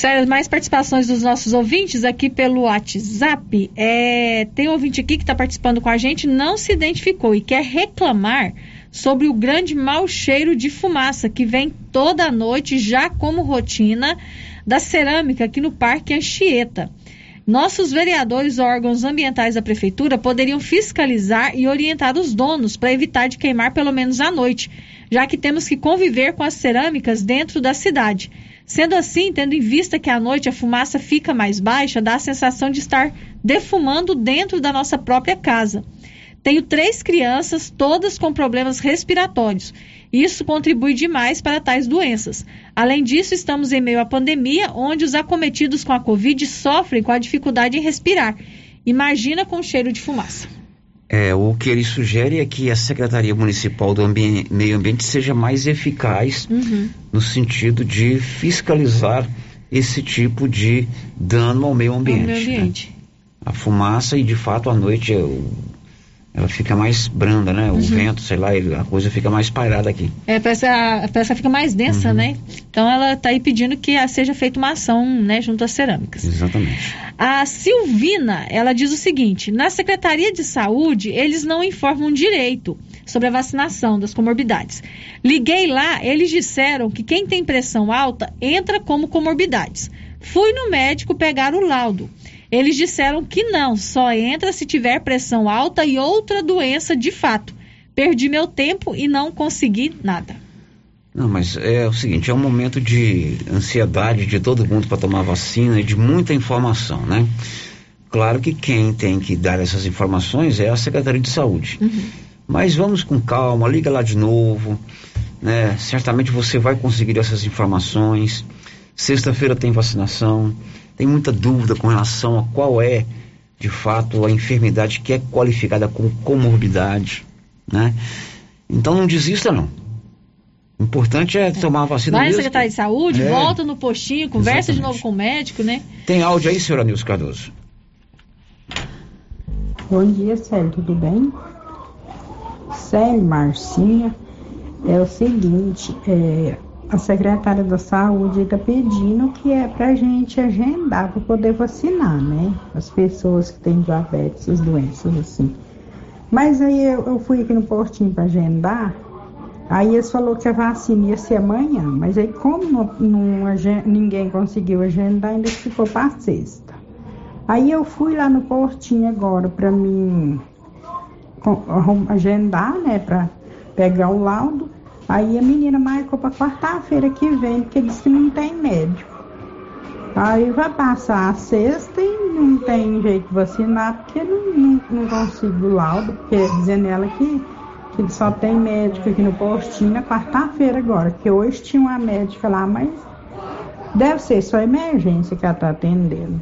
[0.02, 3.70] Sério, mais participações dos nossos ouvintes aqui pelo WhatsApp.
[3.76, 7.40] É, tem um ouvinte aqui que está participando com a gente, não se identificou e
[7.40, 8.52] quer reclamar
[8.90, 14.18] sobre o grande mau cheiro de fumaça que vem toda noite, já como rotina,
[14.66, 16.90] da cerâmica aqui no Parque Anchieta.
[17.46, 23.38] Nossos vereadores órgãos ambientais da prefeitura poderiam fiscalizar e orientar os donos para evitar de
[23.38, 24.68] queimar pelo menos à noite,
[25.12, 28.32] já que temos que conviver com as cerâmicas dentro da cidade.
[28.72, 32.20] Sendo assim, tendo em vista que à noite a fumaça fica mais baixa, dá a
[32.20, 33.14] sensação de estar
[33.44, 35.84] defumando dentro da nossa própria casa.
[36.42, 39.74] Tenho três crianças, todas com problemas respiratórios.
[40.10, 42.46] Isso contribui demais para tais doenças.
[42.74, 47.12] Além disso, estamos em meio à pandemia, onde os acometidos com a Covid sofrem com
[47.12, 48.38] a dificuldade em respirar.
[48.86, 50.48] Imagina com cheiro de fumaça.
[51.14, 55.34] É, o que ele sugere é que a Secretaria Municipal do Ambi Meio Ambiente seja
[55.34, 56.88] mais eficaz uhum.
[57.12, 59.30] no sentido de fiscalizar
[59.70, 60.88] esse tipo de
[61.18, 62.22] dano ao meio ambiente.
[62.22, 62.88] Ao meio ambiente.
[62.88, 62.96] Né?
[63.46, 65.52] A fumaça e, de fato, à noite o
[66.34, 67.70] ela fica mais branda, né?
[67.72, 67.82] O uhum.
[67.82, 70.10] vento, sei lá, a coisa fica mais pairada aqui.
[70.26, 72.14] É, parece a, peça fica mais densa, uhum.
[72.14, 72.38] né?
[72.70, 76.24] Então ela está aí pedindo que seja feita uma ação, né, junto às cerâmicas.
[76.24, 76.96] Exatamente.
[77.18, 83.28] A Silvina, ela diz o seguinte: na Secretaria de Saúde, eles não informam direito sobre
[83.28, 84.82] a vacinação das comorbidades.
[85.24, 89.92] Liguei lá, eles disseram que quem tem pressão alta entra como comorbidades.
[90.22, 92.10] Fui no médico pegar o laudo.
[92.52, 97.54] Eles disseram que não, só entra se tiver pressão alta e outra doença de fato.
[97.96, 100.36] Perdi meu tempo e não consegui nada.
[101.14, 105.24] Não, mas é o seguinte, é um momento de ansiedade de todo mundo para tomar
[105.24, 107.26] vacina e de muita informação, né?
[108.10, 111.78] Claro que quem tem que dar essas informações é a Secretaria de Saúde.
[111.82, 112.04] Uhum.
[112.48, 114.78] Mas vamos com calma, liga lá de novo,
[115.42, 115.78] né?
[115.78, 118.44] Certamente você vai conseguir essas informações.
[118.96, 120.54] Sexta-feira tem vacinação
[120.96, 123.06] tem muita dúvida com relação a qual é,
[123.60, 127.26] de fato, a enfermidade que é qualificada como comorbidade,
[127.72, 127.94] né?
[128.70, 129.68] Então não desista não.
[130.80, 131.52] O importante é, é.
[131.52, 132.38] tomar a vacina Vai mesmo.
[132.38, 133.30] Vai secretário de saúde, é.
[133.30, 134.78] volta no postinho, conversa Exatamente.
[134.78, 135.84] de novo com o médico, né?
[136.08, 137.54] Tem áudio aí, senhora Nilson Cardoso?
[139.92, 141.32] Bom dia, Célio, tudo bem?
[142.74, 144.16] Célio, Marcinha,
[144.88, 146.58] é o seguinte, é,
[146.92, 152.22] a secretária da saúde está pedindo que é para a gente agendar para poder vacinar,
[152.22, 152.54] né?
[152.76, 155.56] As pessoas que têm diabetes, as doenças assim.
[156.30, 158.94] Mas aí eu, eu fui aqui no postinho para agendar,
[159.70, 164.30] aí eles falou que a vacina ia ser amanhã, mas aí como não, não, ninguém
[164.30, 166.74] conseguiu agendar, ainda ficou para sexta.
[167.48, 170.42] Aí eu fui lá no postinho agora para mim
[172.10, 173.30] agendar, né, para
[173.78, 174.71] pegar o laudo.
[175.12, 179.12] Aí a menina marcou para quarta-feira que vem, porque disse que não tem médico.
[180.16, 185.08] Aí vai passar a sexta e não tem jeito de vacinar, porque não, não, não
[185.08, 187.42] consigo o laudo, porque dizendo ela que,
[187.92, 192.48] que só tem médico aqui no postinho na quarta-feira agora, que hoje tinha uma médica
[192.48, 192.90] lá, mas
[193.94, 196.42] deve ser só emergência que ela está atendendo.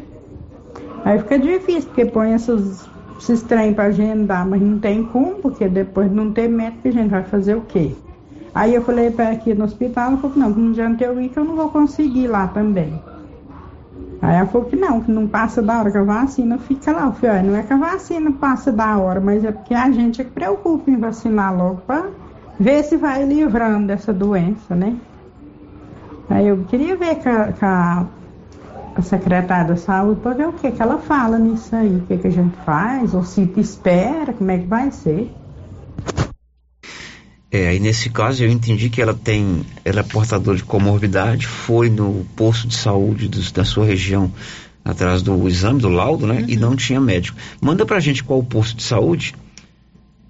[1.03, 2.87] Aí fica difícil, porque põe esses,
[3.19, 6.91] esses trem para agendar, mas não tem como, porque depois de não ter médico a
[6.91, 7.95] gente vai fazer o quê?
[8.53, 11.29] Aí eu falei para aqui no hospital, ela falou que não, não adianta eu ir,
[11.29, 12.99] que eu não vou conseguir lá também.
[14.21, 17.05] Aí ela falou que não, que não passa da hora, que a vacina fica lá.
[17.05, 20.21] Eu falei, não é que a vacina passa da hora, mas é porque a gente
[20.21, 22.07] é que preocupa em vacinar logo para
[22.59, 24.97] ver se vai livrando dessa doença, né?
[26.29, 30.69] Aí eu queria ver com a, com a, secretária da saúde para ver o que,
[30.69, 34.51] que ela fala nisso aí, o que, que a gente faz, ou se espera, como
[34.51, 35.33] é que vai ser.
[37.51, 41.89] É, e nesse caso eu entendi que ela tem, ela é portadora de comorbidade, foi
[41.89, 44.31] no posto de saúde da sua região
[44.85, 46.41] atrás do exame, do laudo, né?
[46.41, 46.45] Uhum.
[46.47, 47.37] E não tinha médico.
[47.59, 49.33] Manda pra gente qual o posto de saúde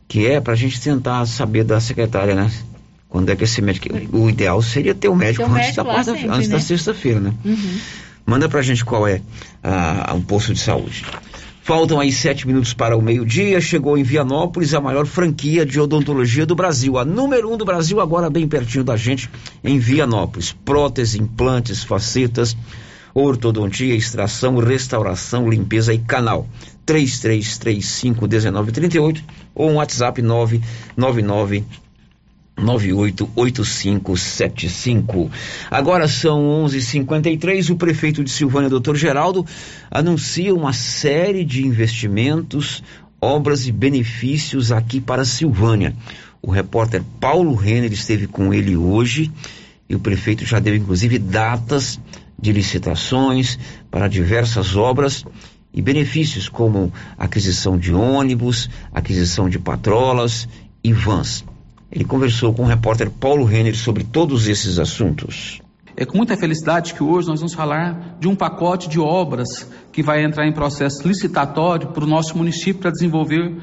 [0.08, 2.52] que é pra gente tentar saber da secretária, né?
[3.08, 3.88] Quando é que esse médico.
[4.12, 6.56] O ideal seria ter o um médico, antes, médico da sempre, antes né?
[6.56, 7.34] da sexta-feira, né?
[7.46, 7.80] Uhum.
[8.26, 9.22] Manda pra gente qual é
[9.64, 11.06] a, um posto de saúde.
[11.70, 13.62] Faltam aí sete minutos para o meio-dia.
[13.62, 16.98] Chegou em Vianópolis a maior franquia de odontologia do Brasil.
[16.98, 19.30] A número um do Brasil, agora bem pertinho da gente,
[19.64, 20.52] em Vianópolis.
[20.52, 22.58] Prótese, implantes, facetas,
[23.14, 26.48] ortodontia, extração, restauração, limpeza e canal.
[26.88, 29.22] 33351938
[29.54, 31.66] ou um WhatsApp 999
[32.62, 35.30] 988575.
[35.70, 37.70] Agora são 11:53.
[37.70, 38.96] O prefeito de Silvânia, Dr.
[38.96, 39.46] Geraldo,
[39.90, 42.84] anuncia uma série de investimentos,
[43.22, 45.96] obras e benefícios aqui para Silvânia.
[46.42, 49.30] O repórter Paulo Renner esteve com ele hoje
[49.90, 52.00] e o prefeito já deu inclusive datas
[52.40, 53.60] de licitações
[53.92, 55.26] para diversas obras
[55.74, 60.48] e benefícios como aquisição de ônibus, aquisição de patrolas
[60.84, 61.44] e vans.
[61.92, 65.60] Ele conversou com o repórter Paulo Renner sobre todos esses assuntos.
[65.98, 70.02] É com muita felicidade que hoje nós vamos falar de um pacote de obras que
[70.04, 73.54] vai entrar em processo licitatório para o nosso município para desenvolver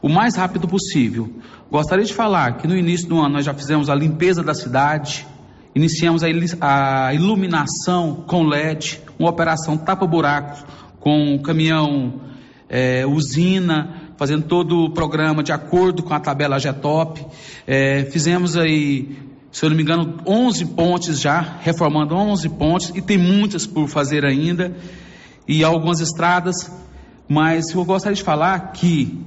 [0.00, 1.28] o mais rápido possível.
[1.70, 5.26] Gostaria de falar que no início do ano nós já fizemos a limpeza da cidade,
[5.74, 10.64] iniciamos a iluminação com LED, uma operação tapa-buracos
[11.00, 12.20] com caminhão
[12.68, 17.26] é, usina, fazendo todo o programa de acordo com a tabela GETOP.
[17.66, 19.18] É, fizemos aí
[19.50, 23.88] se eu não me engano, 11 pontes já, reformando 11 pontes, e tem muitas por
[23.88, 24.76] fazer ainda,
[25.46, 26.70] e algumas estradas,
[27.28, 29.20] mas eu gostaria de falar que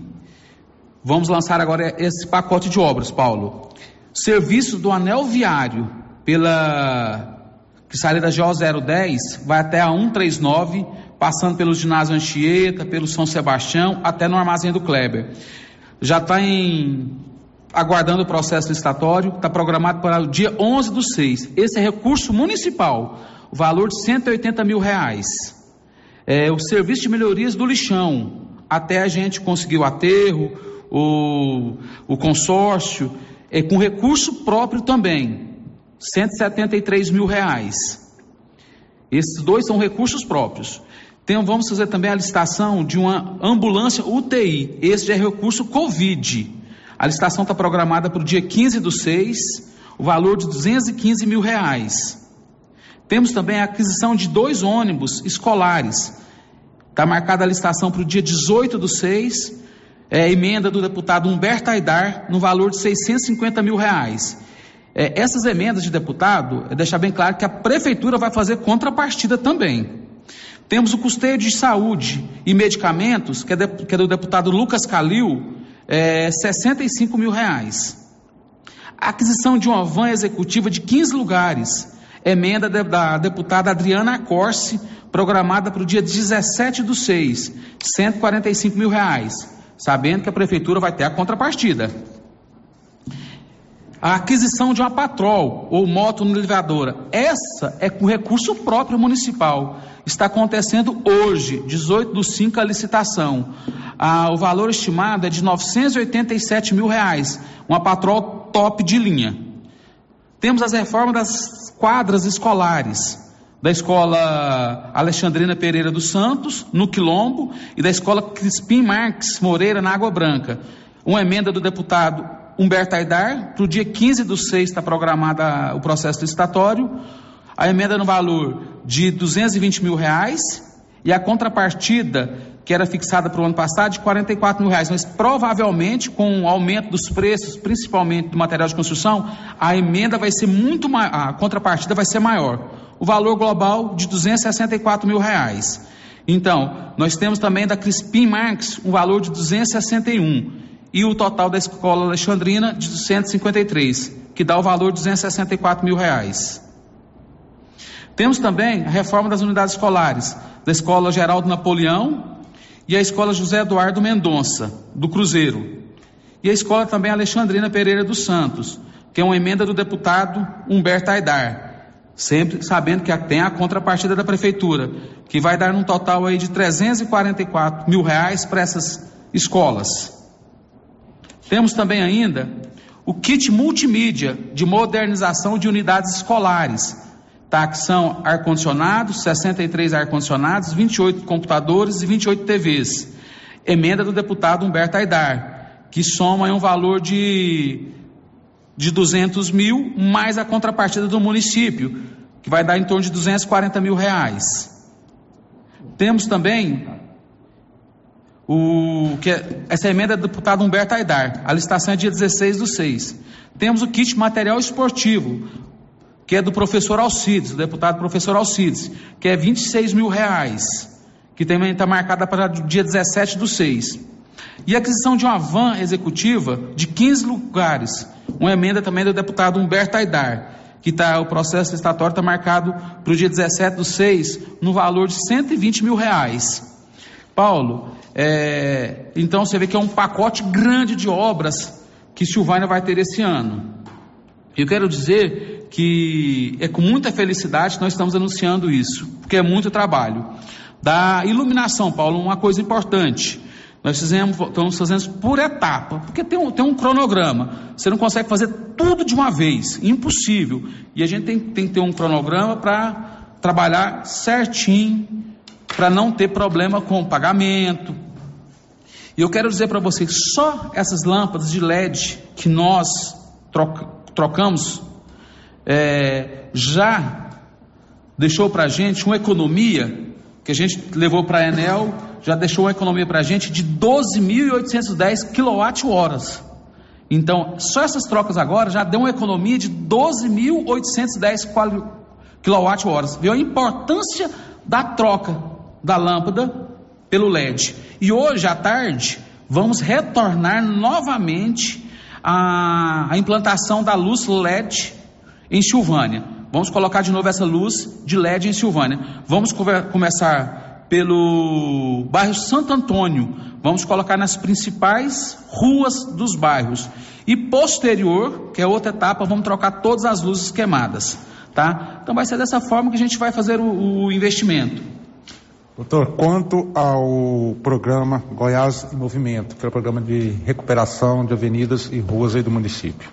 [1.03, 3.69] vamos lançar agora esse pacote de obras, Paulo.
[4.13, 5.91] Serviço do anel viário,
[6.23, 7.35] pela
[7.89, 10.85] que sai da GO 010, vai até a 139,
[11.19, 15.31] passando pelo ginásio Anchieta, pelo São Sebastião, até no armazém do Kleber.
[16.01, 17.25] Já está em
[17.73, 21.51] aguardando o processo licitatório, está programado para o dia 11 do 6.
[21.57, 23.19] Esse é recurso municipal,
[23.51, 25.25] valor de 180 mil reais.
[26.25, 30.51] É, o serviço de melhorias do lixão, até a gente conseguir o aterro,
[30.89, 33.11] o, o consórcio,
[33.51, 35.49] é, com recurso próprio também,
[35.99, 37.75] 173 mil reais.
[39.11, 40.81] Esses dois são recursos próprios.
[41.27, 44.77] Então, vamos fazer também a licitação de uma ambulância UTI.
[44.79, 46.55] Esse já é recurso Covid.
[46.99, 49.39] A licitação está programada para o dia 15 do 6,
[49.97, 52.29] o valor de 215 mil reais.
[53.07, 56.13] Temos também a aquisição de dois ônibus escolares.
[56.91, 59.51] Está marcada a licitação para o dia 18 do 6,
[60.11, 64.37] é, emenda do deputado Humberto Aidar, no valor de 650 mil reais.
[64.93, 69.39] É, essas emendas de deputado, é deixar bem claro que a prefeitura vai fazer contrapartida
[69.39, 70.04] também.
[70.67, 74.85] Temos o custeio de saúde e medicamentos, que é, de, que é do deputado Lucas
[74.85, 75.57] Calil,
[75.87, 78.03] é, 65 mil reais.
[78.97, 84.79] Aquisição de uma van executiva de 15 lugares, emenda de, da deputada Adriana Corse,
[85.11, 87.53] programada para o dia 17 do 6,
[87.95, 89.33] 145 mil reais,
[89.77, 91.91] sabendo que a prefeitura vai ter a contrapartida.
[94.05, 99.79] A aquisição de uma patrol ou moto nivradora, essa é com recurso próprio municipal.
[100.05, 103.55] Está acontecendo hoje, 18 do 5, a licitação
[103.97, 109.35] ah, o valor estimado é de 987 mil reais, uma patrol top de linha.
[110.39, 113.19] Temos as reformas das quadras escolares,
[113.59, 119.89] da escola Alexandrina Pereira dos Santos, no Quilombo, e da escola Crispim Marques Moreira, na
[119.89, 120.59] Água Branca.
[121.03, 125.81] Uma emenda do deputado Humberto Aidar, para o dia 15 do 6 está programada o
[125.81, 126.89] processo licitatório,
[127.55, 130.39] a emenda no valor de 220 mil reais,
[131.03, 135.05] e a contrapartida que era fixada para o ano passado de 44 mil reais, mas
[135.05, 139.29] provavelmente com o aumento dos preços, principalmente do material de construção,
[139.59, 142.71] a emenda vai ser muito maior, a contrapartida vai ser maior.
[142.97, 145.87] O valor global de 264 mil reais.
[146.27, 151.57] Então, nós temos também da Crispim Marques um valor de 261 e o total da
[151.57, 156.61] escola Alexandrina de 153, que dá o valor de 264 mil reais.
[158.15, 162.37] Temos também a reforma das unidades escolares, da Escola Geraldo Napoleão
[162.87, 165.83] e a Escola José Eduardo Mendonça, do Cruzeiro.
[166.41, 168.79] E a Escola também Alexandrina Pereira dos Santos,
[169.13, 174.23] que é uma emenda do deputado Humberto Aidar, sempre sabendo que tem a contrapartida da
[174.23, 174.89] Prefeitura,
[175.27, 180.24] que vai dar um total aí de 344 mil reais para essas escolas.
[181.49, 182.49] Temos também ainda
[183.05, 186.97] o kit multimídia de modernização de unidades escolares,
[187.49, 187.67] tá?
[187.67, 193.13] que são ar-condicionados, 63 ar-condicionados, 28 computadores e 28 TVs.
[193.63, 197.89] Emenda do deputado Humberto Aidar, que soma um valor de,
[198.75, 202.03] de 200 mil, mais a contrapartida do município,
[202.41, 204.43] que vai dar em torno de 240 mil reais.
[205.97, 206.87] Temos também
[208.47, 212.67] o, que é, essa emenda do deputado Humberto Aidar, a licitação é dia 16 do
[212.67, 213.15] 6.
[213.57, 215.47] Temos o kit material esportivo,
[216.27, 220.63] que é do professor Alcides, o deputado professor Alcides, que é 26 mil reais,
[221.35, 223.99] que também está marcada para dia 17 do 6.
[224.67, 228.07] E a aquisição de uma van executiva de 15 lugares,
[228.39, 232.73] uma emenda também do deputado Humberto Aidar, que tá, o processo estatório está marcado
[233.03, 236.75] para o dia 17 do 6, no valor de 120 mil reais.
[237.35, 241.85] Paulo, é, então você vê que é um pacote grande de obras
[242.15, 243.75] que Silvânia vai ter esse ano.
[244.55, 249.43] Eu quero dizer que é com muita felicidade que nós estamos anunciando isso, porque é
[249.43, 250.25] muito trabalho.
[250.81, 253.41] Da iluminação, Paulo, uma coisa importante.
[253.83, 257.73] Nós fizemos, estamos fazendo por etapa, porque tem um, tem um cronograma.
[257.75, 258.47] Você não consegue fazer
[258.77, 260.63] tudo de uma vez, impossível.
[260.95, 265.07] E a gente tem, tem que ter um cronograma para trabalhar certinho,
[265.67, 268.04] para não ter problema com o pagamento.
[269.17, 272.87] E eu quero dizer para vocês, só essas lâmpadas de LED que nós
[273.51, 274.81] troca, trocamos
[275.65, 277.29] é, já
[278.17, 280.13] deixou para a gente uma economia
[280.43, 281.93] que a gente levou para a Enel
[282.25, 286.43] já deixou uma economia para a gente de 12.810 kWh.
[287.07, 291.53] Então, só essas trocas agora já deu uma economia de 12.810
[292.41, 293.19] kWh.
[293.21, 294.31] Viu a importância
[294.65, 295.39] da troca
[295.83, 296.64] da lâmpada
[297.15, 297.73] pelo LED.
[298.01, 301.89] E hoje à tarde vamos retornar novamente
[302.21, 304.93] a implantação da luz LED
[305.49, 306.25] em Silvânia.
[306.51, 308.99] Vamos colocar de novo essa luz de LED em Silvânia.
[309.25, 309.53] Vamos
[309.93, 313.33] começar pelo bairro Santo Antônio.
[313.63, 316.89] Vamos colocar nas principais ruas dos bairros.
[317.25, 321.17] E posterior, que é outra etapa, vamos trocar todas as luzes queimadas.
[321.53, 322.01] Tá?
[322.03, 324.95] Então vai ser dessa forma que a gente vai fazer o, o investimento.
[325.77, 331.89] Doutor, quanto ao programa Goiás em Movimento, que é o programa de recuperação de avenidas
[331.91, 333.09] e ruas aí do município.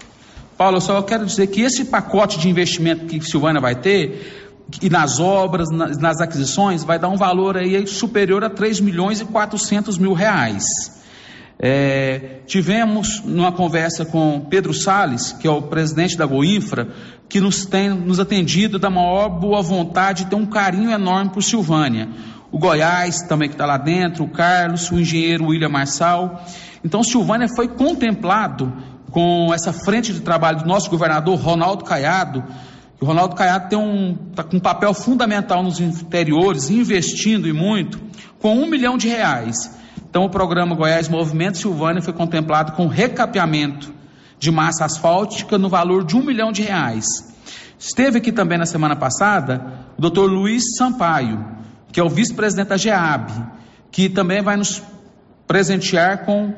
[0.57, 4.89] Paulo, eu só quero dizer que esse pacote de investimento que Silvânia vai ter, e
[4.89, 9.25] nas obras, nas, nas aquisições, vai dar um valor aí superior a 3 milhões e
[9.25, 10.65] 400 mil reais.
[11.59, 16.89] É, tivemos numa conversa com Pedro Sales, que é o presidente da Goinfra,
[17.29, 21.43] que nos tem nos atendido da maior boa vontade e tem um carinho enorme por
[21.43, 22.09] Silvânia.
[22.53, 26.45] O Goiás também que está lá dentro, o Carlos, o engenheiro William Marçal.
[26.85, 28.73] Então Silvânia foi contemplado
[29.11, 32.45] com essa frente de trabalho do nosso governador Ronaldo Caiado,
[33.03, 38.01] o Ronaldo Caiado tem um, tá com um papel fundamental nos interiores, investindo e muito,
[38.39, 39.77] com um milhão de reais.
[40.09, 43.93] Então, o programa Goiás Movimento Silvânia foi contemplado com recapeamento
[44.39, 47.07] de massa asfáltica no valor de um milhão de reais.
[47.77, 51.45] Esteve aqui também na semana passada o doutor Luiz Sampaio,
[51.93, 53.31] que é o vice-presidente da GEAB,
[53.91, 54.83] que também vai nos
[55.47, 56.55] presentear com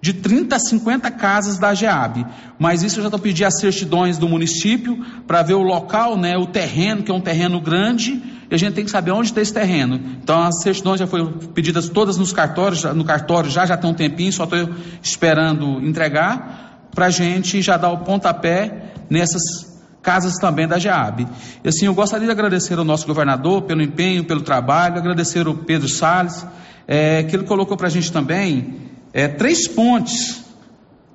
[0.00, 2.24] de 30 a 50 casas da GEAB.
[2.58, 6.36] Mas isso eu já estou pedindo as certidões do município para ver o local, né,
[6.36, 9.40] o terreno, que é um terreno grande, e a gente tem que saber onde está
[9.40, 10.00] esse terreno.
[10.22, 13.94] Então as certidões já foram pedidas todas nos cartórios, no cartório já já tem um
[13.94, 14.70] tempinho, só estou
[15.02, 19.67] esperando entregar para a gente já dar o pontapé nessas
[20.02, 21.26] casas também da GEAB.
[21.62, 25.54] E assim, eu gostaria de agradecer ao nosso governador pelo empenho, pelo trabalho, agradecer ao
[25.54, 26.46] Pedro Salles,
[26.86, 30.44] é, que ele colocou para a gente também é, três pontes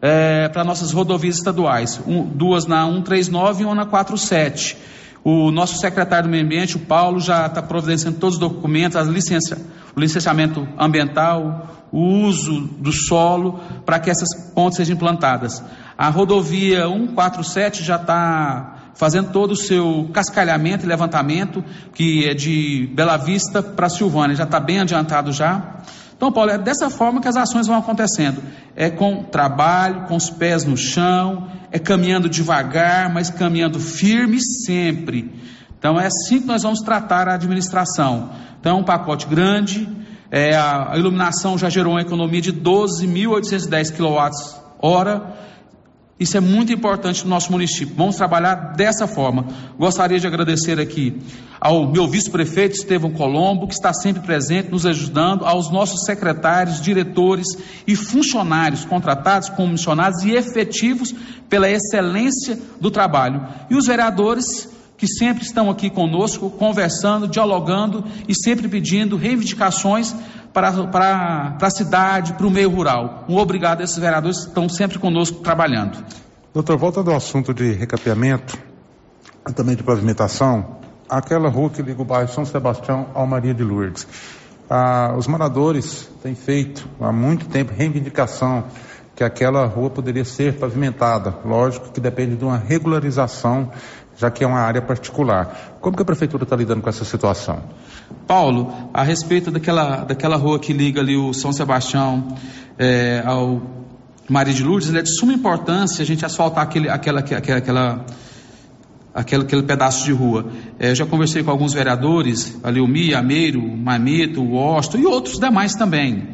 [0.01, 4.77] é, para nossas rodovias estaduais, um, duas na 139 e uma na 47.
[5.24, 9.07] O nosso secretário do Meio Ambiente, o Paulo, já está providenciando todos os documentos, as
[9.07, 9.57] licença,
[9.95, 15.63] o licenciamento ambiental, o uso do solo, para que essas pontes sejam implantadas.
[15.97, 21.63] A rodovia 147 já está fazendo todo o seu cascalhamento e levantamento,
[21.93, 25.78] que é de Bela Vista para Silvânia, já está bem adiantado já.
[26.15, 28.41] Então, Paulo, é dessa forma que as ações vão acontecendo.
[28.76, 35.34] É com trabalho, com os pés no chão, é caminhando devagar, mas caminhando firme sempre.
[35.76, 38.30] Então, é assim que nós vamos tratar a administração.
[38.59, 39.89] Então, é um pacote grande,
[40.30, 45.34] é, a, a iluminação já gerou uma economia de 12.810 kWh
[46.24, 47.93] isso é muito importante no nosso município.
[47.95, 49.45] Vamos trabalhar dessa forma.
[49.78, 51.21] Gostaria de agradecer aqui
[51.59, 57.47] ao meu vice-prefeito Estevão Colombo, que está sempre presente, nos ajudando, aos nossos secretários, diretores
[57.86, 61.13] e funcionários contratados, comissionados e efetivos
[61.49, 63.45] pela excelência do trabalho.
[63.69, 70.16] E os vereadores que sempre estão aqui conosco, conversando, dialogando e sempre pedindo reivindicações
[70.54, 73.26] para, para, para a cidade, para o meio rural.
[73.28, 75.98] Um obrigado a esses vereadores que estão sempre conosco trabalhando.
[76.54, 78.58] Doutor, voltando ao assunto de recapeamento,
[79.56, 80.78] também de pavimentação,
[81.10, 84.08] aquela rua que liga o bairro São Sebastião ao Maria de Lourdes.
[84.70, 88.66] Ah, os moradores têm feito há muito tempo reivindicação
[89.16, 91.36] que aquela rua poderia ser pavimentada.
[91.46, 93.72] Lógico que depende de uma regularização
[94.24, 95.78] já que é uma área particular.
[95.82, 97.61] Como que a prefeitura está lidando com essa situação?
[98.26, 102.38] Paulo, a respeito daquela, daquela rua que liga ali o São Sebastião
[102.80, 103.61] é, ao
[104.30, 108.05] Maria de Lourdes, é de suma importância a gente asfaltar aquele, aquela, aquela, aquela,
[109.13, 110.45] aquele, aquele pedaço de rua.
[110.80, 114.97] É, eu já conversei com alguns vereadores, ali o Mia, Meiro, o Mamito, o Osto
[114.97, 116.30] e outros demais também,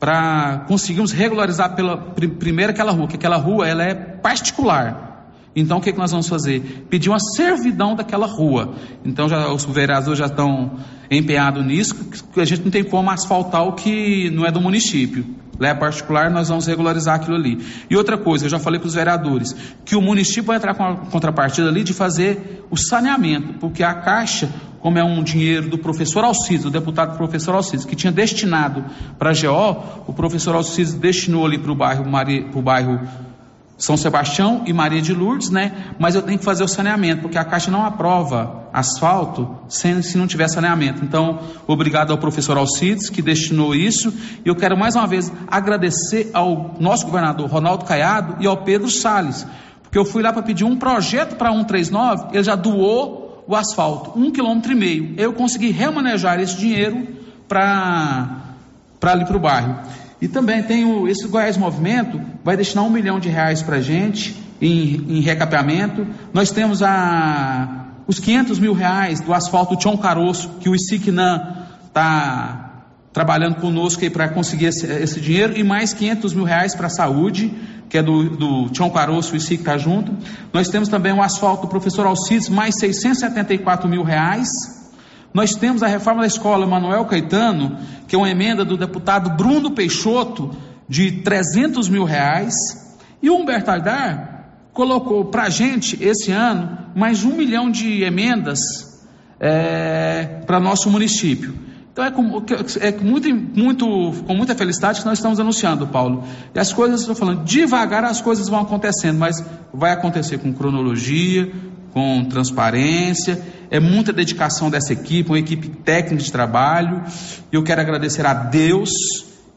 [0.00, 5.07] para conseguirmos regularizar pela primeira aquela rua, que aquela rua ela é particular
[5.54, 6.86] Então o que, que nós vamos fazer?
[6.88, 8.74] Pedir uma servidão daquela rua.
[9.04, 10.78] Então já, os vereadores já estão
[11.10, 11.94] empenhados nisso,
[12.32, 15.24] que a gente não tem como asfaltar o que não é do município.
[15.58, 17.58] Lá é particular, nós vamos regularizar aquilo ali.
[17.90, 20.84] E outra coisa, eu já falei para os vereadores, que o município vai entrar com
[20.84, 24.48] a contrapartida ali de fazer o saneamento, porque a Caixa,
[24.80, 28.84] como é um dinheiro do professor Alcides, do deputado professor Alcides, que tinha destinado
[29.18, 33.00] para a GO, o professor Alcides destinou ali para o bairro, para o bairro
[33.78, 35.94] são Sebastião e Maria de Lourdes, né?
[36.00, 40.18] Mas eu tenho que fazer o saneamento, porque a Caixa não aprova asfalto sem, se
[40.18, 41.04] não tiver saneamento.
[41.04, 44.12] Então, obrigado ao professor Alcides, que destinou isso.
[44.44, 48.90] E eu quero mais uma vez agradecer ao nosso governador Ronaldo Caiado e ao Pedro
[48.90, 49.46] Salles,
[49.82, 54.12] porque eu fui lá para pedir um projeto para 139, ele já doou o asfalto,
[54.18, 55.14] um quilômetro e meio.
[55.16, 57.06] Eu consegui remanejar esse dinheiro
[57.48, 58.42] para
[59.02, 59.78] ali para o bairro.
[60.20, 63.80] E também tem o, esse Goiás Movimento, vai destinar um milhão de reais para a
[63.80, 66.06] gente em, em recapeamento.
[66.32, 72.68] Nós temos a, os 500 mil reais do asfalto Tião Caroço, que o ICICNAM está
[73.12, 77.52] trabalhando conosco para conseguir esse, esse, dinheiro, e mais 500 mil reais para a saúde,
[77.88, 80.12] que é do, do Tião Caroço, o ICIC está junto.
[80.52, 84.48] Nós temos também o asfalto do professor Alcides, mais 674 mil reais.
[85.38, 87.78] Nós temos a reforma da escola Manuel Caetano,
[88.08, 90.50] que é uma emenda do deputado Bruno Peixoto,
[90.88, 92.54] de 300 mil reais.
[93.22, 98.58] E o Humberto Aidar colocou para a gente, esse ano, mais um milhão de emendas
[99.38, 101.54] é, para nosso município.
[101.92, 102.42] Então é, com,
[102.80, 103.86] é muito, muito,
[104.26, 106.24] com muita felicidade que nós estamos anunciando, Paulo.
[106.52, 109.36] E as coisas, estou falando, devagar as coisas vão acontecendo, mas
[109.72, 111.48] vai acontecer com cronologia,
[111.92, 117.02] com transparência, é muita dedicação dessa equipe, uma equipe técnica de trabalho.
[117.52, 118.90] Eu quero agradecer a Deus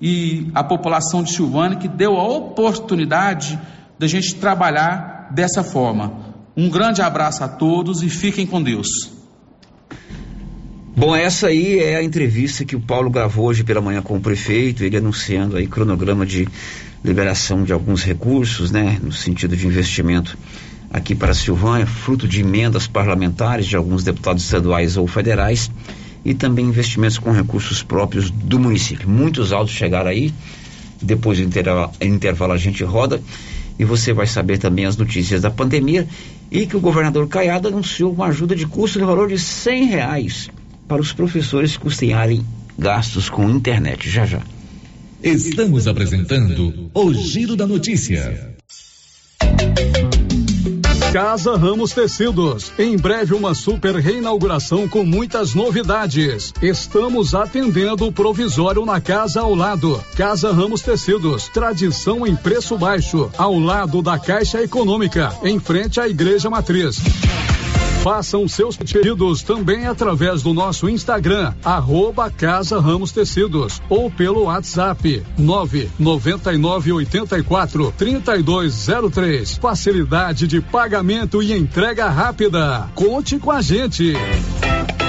[0.01, 3.59] e a população de Silvânia que deu a oportunidade
[3.97, 6.31] da gente trabalhar dessa forma.
[6.57, 8.87] Um grande abraço a todos e fiquem com Deus.
[10.95, 14.21] Bom, essa aí é a entrevista que o Paulo gravou hoje pela manhã com o
[14.21, 16.47] prefeito, ele anunciando aí cronograma de
[17.03, 20.37] liberação de alguns recursos, né, no sentido de investimento
[20.91, 25.71] aqui para Silvânia, fruto de emendas parlamentares de alguns deputados estaduais ou federais
[26.23, 29.09] e também investimentos com recursos próprios do município.
[29.09, 30.33] Muitos autos chegaram aí,
[31.01, 33.21] depois do intervalo, intervalo a gente roda
[33.79, 36.07] e você vai saber também as notícias da pandemia
[36.51, 40.49] e que o governador Caiado anunciou uma ajuda de custo no valor de cem reais
[40.87, 42.45] para os professores custearem
[42.77, 44.09] gastos com internet.
[44.09, 44.41] Já já.
[45.23, 48.55] Estamos apresentando o Giro da Notícia.
[51.11, 52.71] Casa Ramos Tecidos.
[52.79, 56.53] Em breve uma super reinauguração com muitas novidades.
[56.61, 60.01] Estamos atendendo o provisório na casa ao lado.
[60.15, 61.49] Casa Ramos Tecidos.
[61.49, 63.29] Tradição em preço baixo.
[63.37, 65.35] Ao lado da Caixa Econômica.
[65.43, 66.95] Em frente à Igreja Matriz.
[68.01, 75.23] Façam seus pedidos também através do nosso Instagram, arroba Casa Ramos Tecidos, ou pelo WhatsApp,
[75.37, 79.55] nove noventa e nove oitenta e quatro trinta e dois zero três.
[79.55, 82.89] Facilidade de pagamento e entrega rápida.
[82.95, 84.13] Conte com a gente.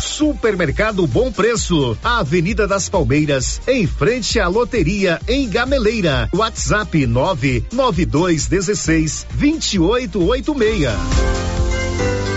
[0.00, 6.28] Supermercado Bom Preço, Avenida das Palmeiras, em frente à loteria em Gameleira.
[6.32, 11.49] WhatsApp 99216 2886.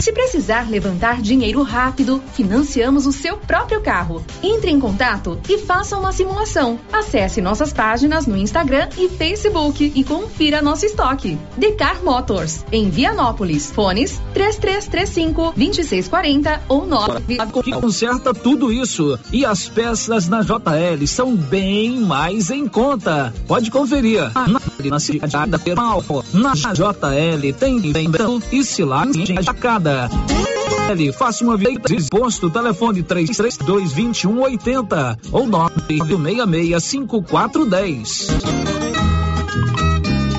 [0.00, 4.24] Se precisar levantar dinheiro rápido, financiamos o seu próprio carro.
[4.42, 6.78] Entre em contato e faça uma simulação.
[6.92, 11.36] Acesse nossas páginas no Instagram e Facebook e confira nosso estoque.
[11.56, 13.72] Decar Motors, em Vianópolis.
[13.72, 17.38] Fones 3335 2640 ou 9.
[17.62, 19.18] Que conserta tudo isso.
[19.32, 23.34] E as peças na JL são bem mais em conta.
[23.46, 24.30] Pode conferir.
[24.34, 29.87] Na, na cidade da Permal, na JL tem venda e silagem atacada.
[30.90, 38.87] Ele faça uma visita exposto, telefone 332 2180 ou 966 5410.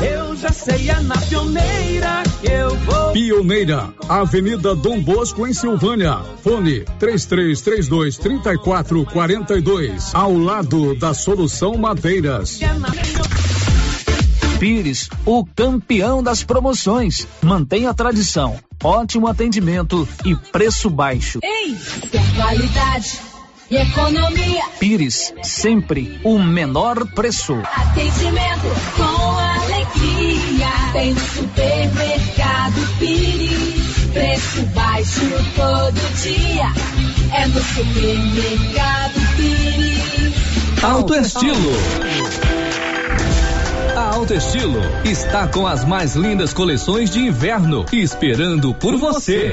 [0.00, 3.12] Eu já sei, é na pioneira que eu vou.
[3.12, 6.18] Pioneira, Avenida Dom Bosco, em Silvânia.
[6.42, 10.14] Fone 3332 3442.
[10.14, 12.60] Ao lado da Solução Madeiras.
[14.58, 17.26] Pires, o campeão das promoções.
[17.42, 21.40] Mantenha a tradição, ótimo atendimento e preço baixo.
[21.42, 21.76] Ei,
[22.34, 23.18] qualidade
[23.70, 24.62] e economia.
[24.78, 27.54] Pires, sempre o menor preço.
[27.74, 28.66] Atendimento
[28.96, 29.55] com alegria.
[30.96, 34.06] Tem no supermercado Pires.
[34.14, 35.20] Preço baixo
[35.54, 36.72] todo dia.
[37.38, 40.82] É no supermercado Pires.
[40.82, 41.72] Alto Estilo.
[43.94, 49.52] A Alto Estilo está com as mais lindas coleções de inverno esperando por você.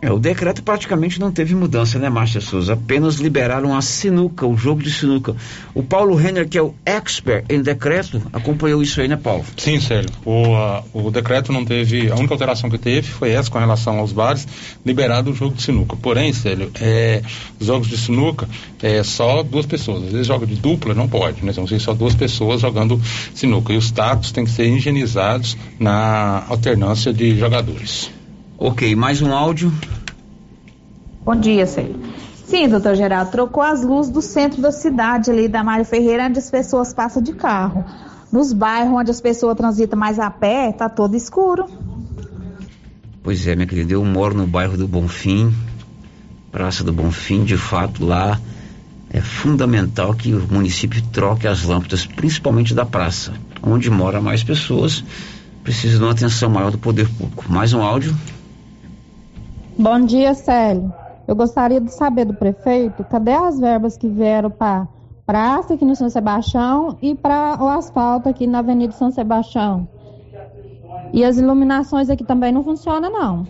[0.00, 2.74] É, o decreto praticamente não teve mudança, né, Márcia Souza?
[2.74, 5.34] Apenas liberaram a sinuca, o jogo de sinuca.
[5.74, 9.44] O Paulo Renner, que é o expert em decreto, acompanhou isso aí, né, Paulo?
[9.56, 10.08] Sim, Célio.
[10.24, 10.54] O,
[10.92, 12.08] o decreto não teve.
[12.10, 14.46] A única alteração que teve foi essa com relação aos bares,
[14.86, 15.96] liberado o jogo de sinuca.
[15.96, 17.20] Porém, Célio, é,
[17.58, 18.48] os jogos de sinuca
[18.80, 20.04] é só duas pessoas.
[20.04, 21.52] Às vezes joga de dupla, não pode, né?
[21.52, 23.00] São só duas pessoas jogando
[23.34, 23.72] sinuca.
[23.72, 28.16] E os tacos têm que ser higienizados na alternância de jogadores.
[28.60, 29.72] Ok, mais um áudio.
[31.24, 31.94] Bom dia, Célio.
[32.44, 36.40] Sim, doutor Geraldo, trocou as luzes do centro da cidade ali da Mário Ferreira, onde
[36.40, 37.84] as pessoas passam de carro.
[38.32, 41.66] Nos bairros onde as pessoas transitam mais a pé, tá todo escuro.
[43.22, 45.54] Pois é, minha querida, eu moro no bairro do Bonfim,
[46.50, 48.40] Praça do Bonfim, de fato, lá
[49.10, 55.04] é fundamental que o município troque as lâmpadas, principalmente da praça, onde mora mais pessoas,
[55.62, 57.44] precisa de uma atenção maior do poder público.
[57.48, 58.16] Mais um áudio.
[59.78, 60.92] Bom dia, Célio.
[61.28, 64.88] Eu gostaria de saber do prefeito, cadê as verbas que vieram para
[65.24, 69.88] praça aqui no São Sebastião e para o asfalto aqui na Avenida São Sebastião?
[71.12, 73.46] E as iluminações aqui também não funcionam, não.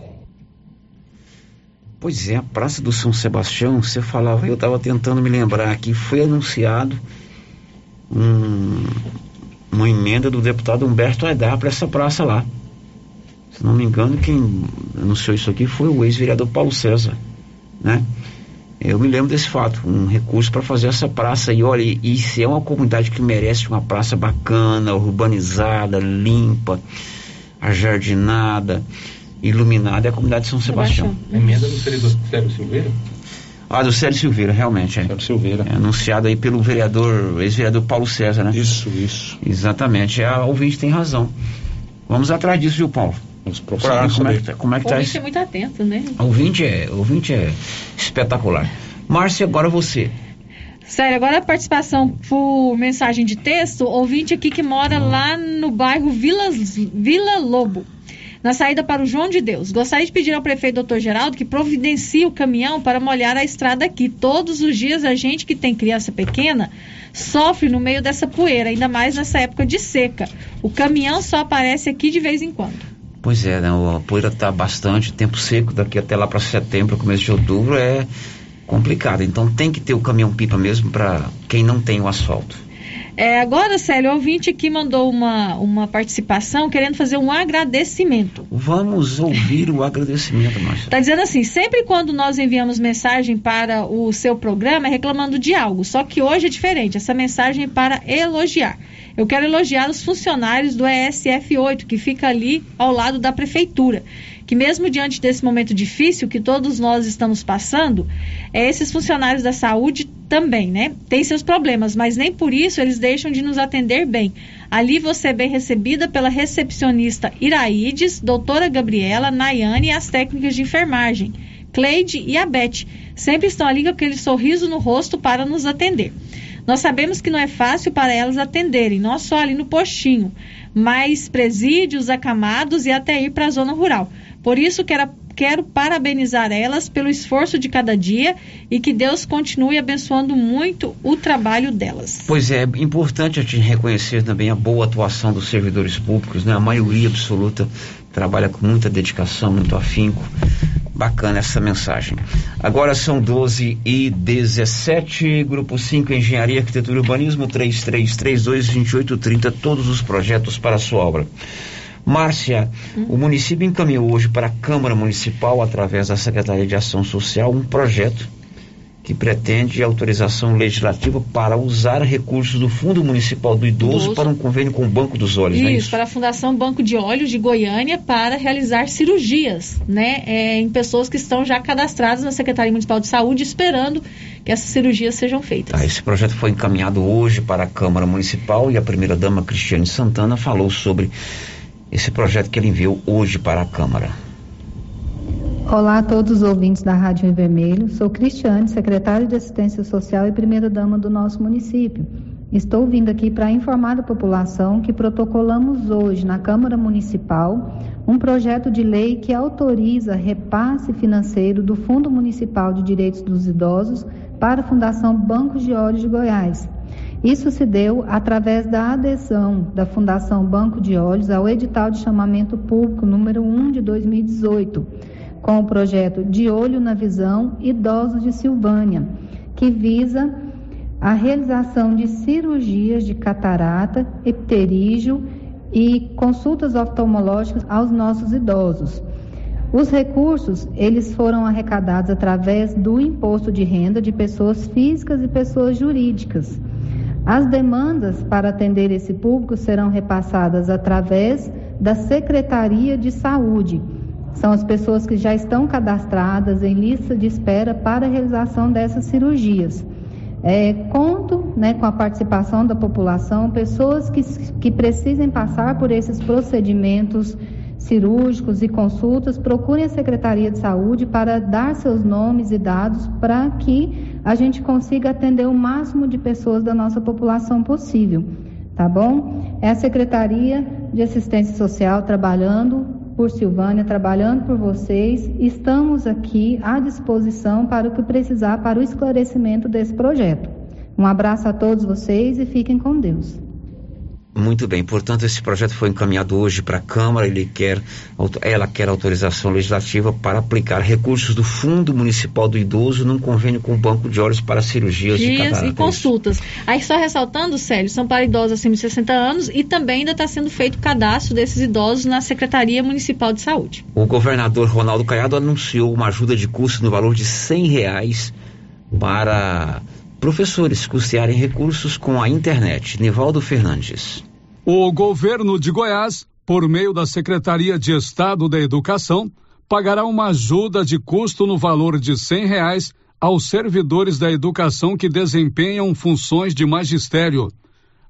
[1.99, 5.95] Pois é, a Praça do São Sebastião, você falava, eu estava tentando me lembrar aqui,
[5.95, 6.95] foi anunciado
[8.11, 8.85] um,
[9.71, 12.45] uma emenda do deputado Humberto Aidar para essa praça lá.
[13.59, 14.63] Se não me engano, quem
[14.97, 17.13] anunciou isso aqui foi o ex-vereador Paulo César,
[17.81, 18.01] né?
[18.79, 22.41] Eu me lembro desse fato, um recurso para fazer essa praça e olha, e se
[22.41, 26.79] é uma comunidade que merece uma praça bacana, urbanizada, limpa,
[27.59, 28.81] ajardinada,
[29.43, 31.13] iluminada, é a comunidade de São Sebastião.
[31.29, 32.89] Emenda do Sérgio Silveira?
[33.69, 35.05] Ah, do Sérgio Silveira, realmente, é.
[35.05, 35.65] Sérgio Silveira.
[35.69, 38.51] É anunciado aí pelo vereador, ex-vereador Paulo César, né?
[38.55, 39.37] Isso, isso.
[39.45, 41.27] Exatamente, a ouvinte tem razão.
[42.07, 43.15] Vamos atrás disso, viu, Paulo?
[43.49, 44.37] Vamos procurar como é saber.
[44.39, 46.03] que, tá- como é que O tá ouvinte é muito atento, né?
[46.19, 47.51] O ouvinte é, o ouvinte é
[47.97, 48.69] espetacular.
[49.07, 50.09] Márcia, agora você.
[50.85, 56.09] Sério, agora a participação por mensagem de texto, ouvinte aqui que mora lá no bairro
[56.09, 57.85] Vila, Vila Lobo.
[58.41, 59.69] Na saída para o João de Deus.
[59.71, 60.97] Gostaria de pedir ao prefeito Dr.
[60.99, 64.07] Geraldo que providencie o caminhão para molhar a estrada aqui.
[64.07, 66.71] Todos os dias a gente que tem criança pequena
[67.11, 70.29] sofre no meio dessa poeira, ainda mais nessa época de seca.
[70.61, 72.79] O caminhão só aparece aqui de vez em quando.
[73.21, 77.23] Pois é, né, a poeira está bastante, tempo seco, daqui até lá para setembro, começo
[77.25, 78.07] de outubro é
[78.65, 79.23] complicado.
[79.23, 82.69] Então tem que ter o caminhão-pipa mesmo para quem não tem o asfalto.
[83.17, 88.47] É, agora, Célio, o ouvinte aqui mandou uma, uma participação querendo fazer um agradecimento.
[88.49, 90.85] Vamos ouvir o agradecimento, Márcia.
[90.85, 95.53] Está dizendo assim: sempre quando nós enviamos mensagem para o seu programa é reclamando de
[95.53, 96.95] algo, só que hoje é diferente.
[96.95, 98.79] Essa mensagem é para elogiar.
[99.19, 104.01] Eu quero elogiar os funcionários do ESF 8, que fica ali ao lado da prefeitura.
[104.47, 108.07] Que mesmo diante desse momento difícil que todos nós estamos passando,
[108.53, 110.93] é, esses funcionários da saúde também, né?
[111.09, 114.31] Tem seus problemas, mas nem por isso eles deixam de nos atender bem.
[114.71, 120.61] Ali você é bem recebida pela recepcionista Iraides, doutora Gabriela, Nayane e as técnicas de
[120.61, 121.33] enfermagem,
[121.73, 122.85] Cleide e a Beth.
[123.17, 126.13] Sempre estão ali com aquele sorriso no rosto para nos atender.
[126.65, 130.31] Nós sabemos que não é fácil para elas atenderem, não só ali no postinho,
[130.73, 134.11] mas presídios, acamados e até ir para a zona rural.
[134.41, 138.35] Por isso, quero, quero parabenizar elas pelo esforço de cada dia
[138.69, 142.21] e que Deus continue abençoando muito o trabalho delas.
[142.25, 146.53] Pois é, importante a gente reconhecer também a boa atuação dos servidores públicos, né?
[146.53, 147.67] A maioria absoluta
[148.13, 150.23] trabalha com muita dedicação, muito afinco.
[150.99, 152.17] Bacana essa mensagem.
[152.61, 160.57] Agora são 12 e 17, Grupo 5, Engenharia, Arquitetura e Urbanismo, 3332-2830, todos os projetos
[160.57, 161.25] para a sua obra.
[162.05, 162.69] Márcia,
[163.07, 167.63] o município encaminhou hoje para a Câmara Municipal, através da Secretaria de Ação Social, um
[167.63, 168.27] projeto
[169.09, 174.71] que pretende autorização legislativa para usar recursos do Fundo Municipal do Idoso, para um convênio
[174.71, 175.89] com o Banco dos Olhos, é Isso, isso?
[175.89, 181.09] para a Fundação Banco de Olhos de Goiânia para realizar cirurgias, né, é, em pessoas
[181.09, 184.03] que estão já cadastradas na Secretaria Municipal de Saúde, esperando
[184.45, 185.71] que essas cirurgias sejam feitas.
[185.71, 190.37] Tá, esse projeto foi encaminhado hoje para a Câmara Municipal e a primeira-dama Cristiane Santana
[190.37, 191.09] falou sobre
[191.91, 194.28] esse projeto que ele enviou hoje para a Câmara.
[195.71, 197.89] Olá a todos os ouvintes da Rádio Rio Vermelho.
[197.89, 202.07] Sou Cristiane, secretária de Assistência Social e primeira-dama do nosso município.
[202.51, 208.71] Estou vindo aqui para informar a população que protocolamos hoje na Câmara Municipal um projeto
[208.71, 214.03] de lei que autoriza repasse financeiro do Fundo Municipal de Direitos dos Idosos
[214.39, 216.67] para a Fundação Banco de Olhos de Goiás.
[217.23, 222.57] Isso se deu através da adesão da Fundação Banco de Olhos ao edital de chamamento
[222.57, 225.08] público número 1 de 2018
[225.41, 229.07] com o projeto De Olho na Visão Idosos de Silvânia,
[229.55, 230.33] que visa
[231.01, 235.23] a realização de cirurgias de catarata, epterígio
[235.71, 239.01] e consultas oftalmológicas aos nossos idosos.
[239.71, 245.77] Os recursos, eles foram arrecadados através do imposto de renda de pessoas físicas e pessoas
[245.77, 246.59] jurídicas.
[247.25, 253.79] As demandas para atender esse público serão repassadas através da Secretaria de Saúde.
[254.33, 259.05] São as pessoas que já estão cadastradas em lista de espera para a realização dessas
[259.05, 259.85] cirurgias.
[260.41, 264.23] É, conto né, com a participação da população, pessoas que,
[264.61, 267.37] que precisem passar por esses procedimentos
[267.77, 273.49] cirúrgicos e consultas, procurem a Secretaria de Saúde para dar seus nomes e dados para
[273.51, 278.23] que a gente consiga atender o máximo de pessoas da nossa população possível,
[278.75, 279.57] tá bom?
[279.61, 285.29] É a Secretaria de Assistência Social trabalhando por Silvânia, trabalhando por vocês.
[285.37, 290.49] Estamos aqui à disposição para o que precisar para o esclarecimento desse projeto.
[290.97, 293.48] Um abraço a todos vocês e fiquem com Deus.
[294.39, 297.81] Muito bem, portanto, esse projeto foi encaminhado hoje para a Câmara, ele quer,
[298.41, 303.73] ela quer autorização legislativa para aplicar recursos do Fundo Municipal do Idoso num convênio com
[303.73, 306.39] o Banco de Olhos para cirurgias Dias de e consultas.
[306.65, 310.27] Aí só ressaltando, Célio, são para idosos acima de 60 anos e também ainda está
[310.27, 313.85] sendo feito o cadastro desses idosos na Secretaria Municipal de Saúde.
[313.93, 318.33] O governador Ronaldo Caiado anunciou uma ajuda de custo no valor de 100 reais
[318.99, 319.81] para
[320.19, 323.01] professores custearem recursos com a internet.
[323.01, 324.23] Nivaldo Fernandes.
[324.71, 329.31] O governo de Goiás, por meio da Secretaria de Estado da Educação,
[329.67, 335.09] pagará uma ajuda de custo no valor de cem reais aos servidores da educação que
[335.09, 337.47] desempenham funções de magistério.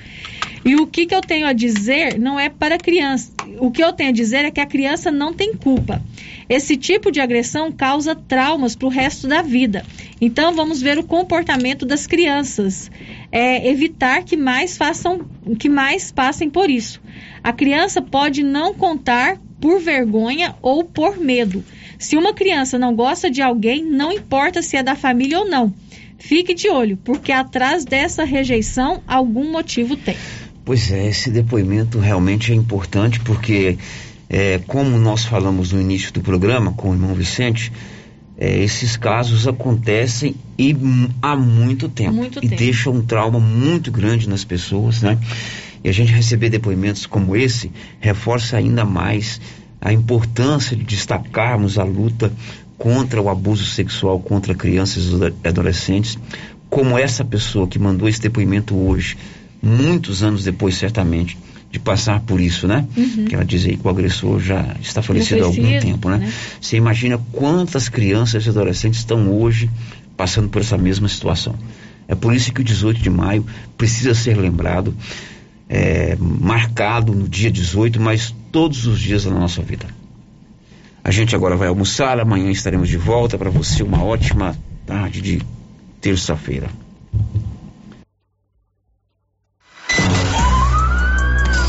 [0.68, 3.32] E o que, que eu tenho a dizer não é para a criança.
[3.58, 6.02] O que eu tenho a dizer é que a criança não tem culpa.
[6.50, 9.86] Esse tipo de agressão causa traumas para o resto da vida.
[10.20, 12.92] Então vamos ver o comportamento das crianças.
[13.32, 15.26] É, evitar que mais façam,
[15.58, 17.02] que mais passem por isso.
[17.42, 21.64] A criança pode não contar por vergonha ou por medo.
[21.98, 25.74] Se uma criança não gosta de alguém, não importa se é da família ou não.
[26.18, 30.18] Fique de olho, porque atrás dessa rejeição algum motivo tem.
[30.68, 33.78] Pois é, esse depoimento realmente é importante porque,
[34.30, 37.72] é, como nós falamos no início do programa com o irmão Vicente,
[38.38, 40.76] é, esses casos acontecem e
[41.22, 42.56] há muito tempo muito e tempo.
[42.58, 45.18] deixam um trauma muito grande nas pessoas, né?
[45.82, 47.72] E a gente receber depoimentos como esse
[48.02, 49.40] reforça ainda mais
[49.80, 52.30] a importância de destacarmos a luta
[52.78, 56.20] contra o abuso sexual contra crianças e adolescentes,
[56.70, 59.16] como essa pessoa que mandou esse depoimento hoje
[59.68, 61.38] muitos anos depois, certamente,
[61.70, 62.86] de passar por isso, né?
[62.96, 63.26] Uhum.
[63.26, 66.18] Que ela diz aí que o agressor já está falecido há algum tempo, né?
[66.18, 66.34] né?
[66.62, 69.70] Você imagina quantas crianças e adolescentes estão hoje
[70.16, 71.56] passando por essa mesma situação.
[72.08, 73.46] É por isso que o 18 de maio
[73.78, 74.96] precisa ser lembrado,
[75.68, 79.86] é, marcado no dia 18, mas todos os dias da nossa vida.
[81.04, 83.38] A gente agora vai almoçar, amanhã estaremos de volta.
[83.38, 85.42] Para você, uma ótima tarde de
[86.02, 86.70] terça-feira.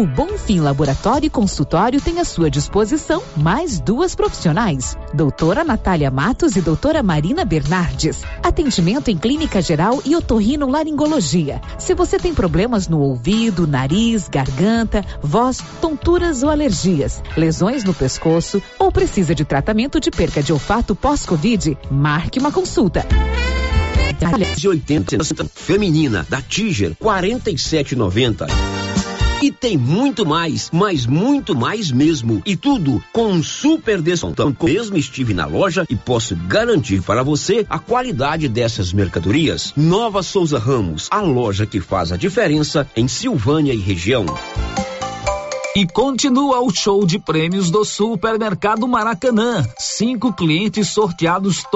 [0.00, 6.56] O Bonfim Laboratório e Consultório tem à sua disposição mais duas profissionais, doutora Natália Matos
[6.56, 8.22] e doutora Marina Bernardes.
[8.42, 11.60] Atendimento em clínica geral e otorrinolaringologia.
[11.78, 18.62] Se você tem problemas no ouvido, nariz, garganta, voz, tonturas ou alergias, lesões no pescoço
[18.78, 23.04] ou precisa de tratamento de perca de olfato pós-Covid, marque uma consulta.
[24.56, 25.18] de 80
[25.54, 28.46] feminina da Tiger 47,90.
[29.42, 32.42] E tem muito mais, mas muito mais mesmo.
[32.44, 34.54] E tudo com um super descontão.
[34.62, 39.72] Mesmo estive na loja e posso garantir para você a qualidade dessas mercadorias.
[39.74, 44.26] Nova Souza Ramos, a loja que faz a diferença em Silvânia e região.
[45.76, 49.64] E continua o show de prêmios do Supermercado Maracanã.
[49.78, 51.62] Cinco clientes sorteados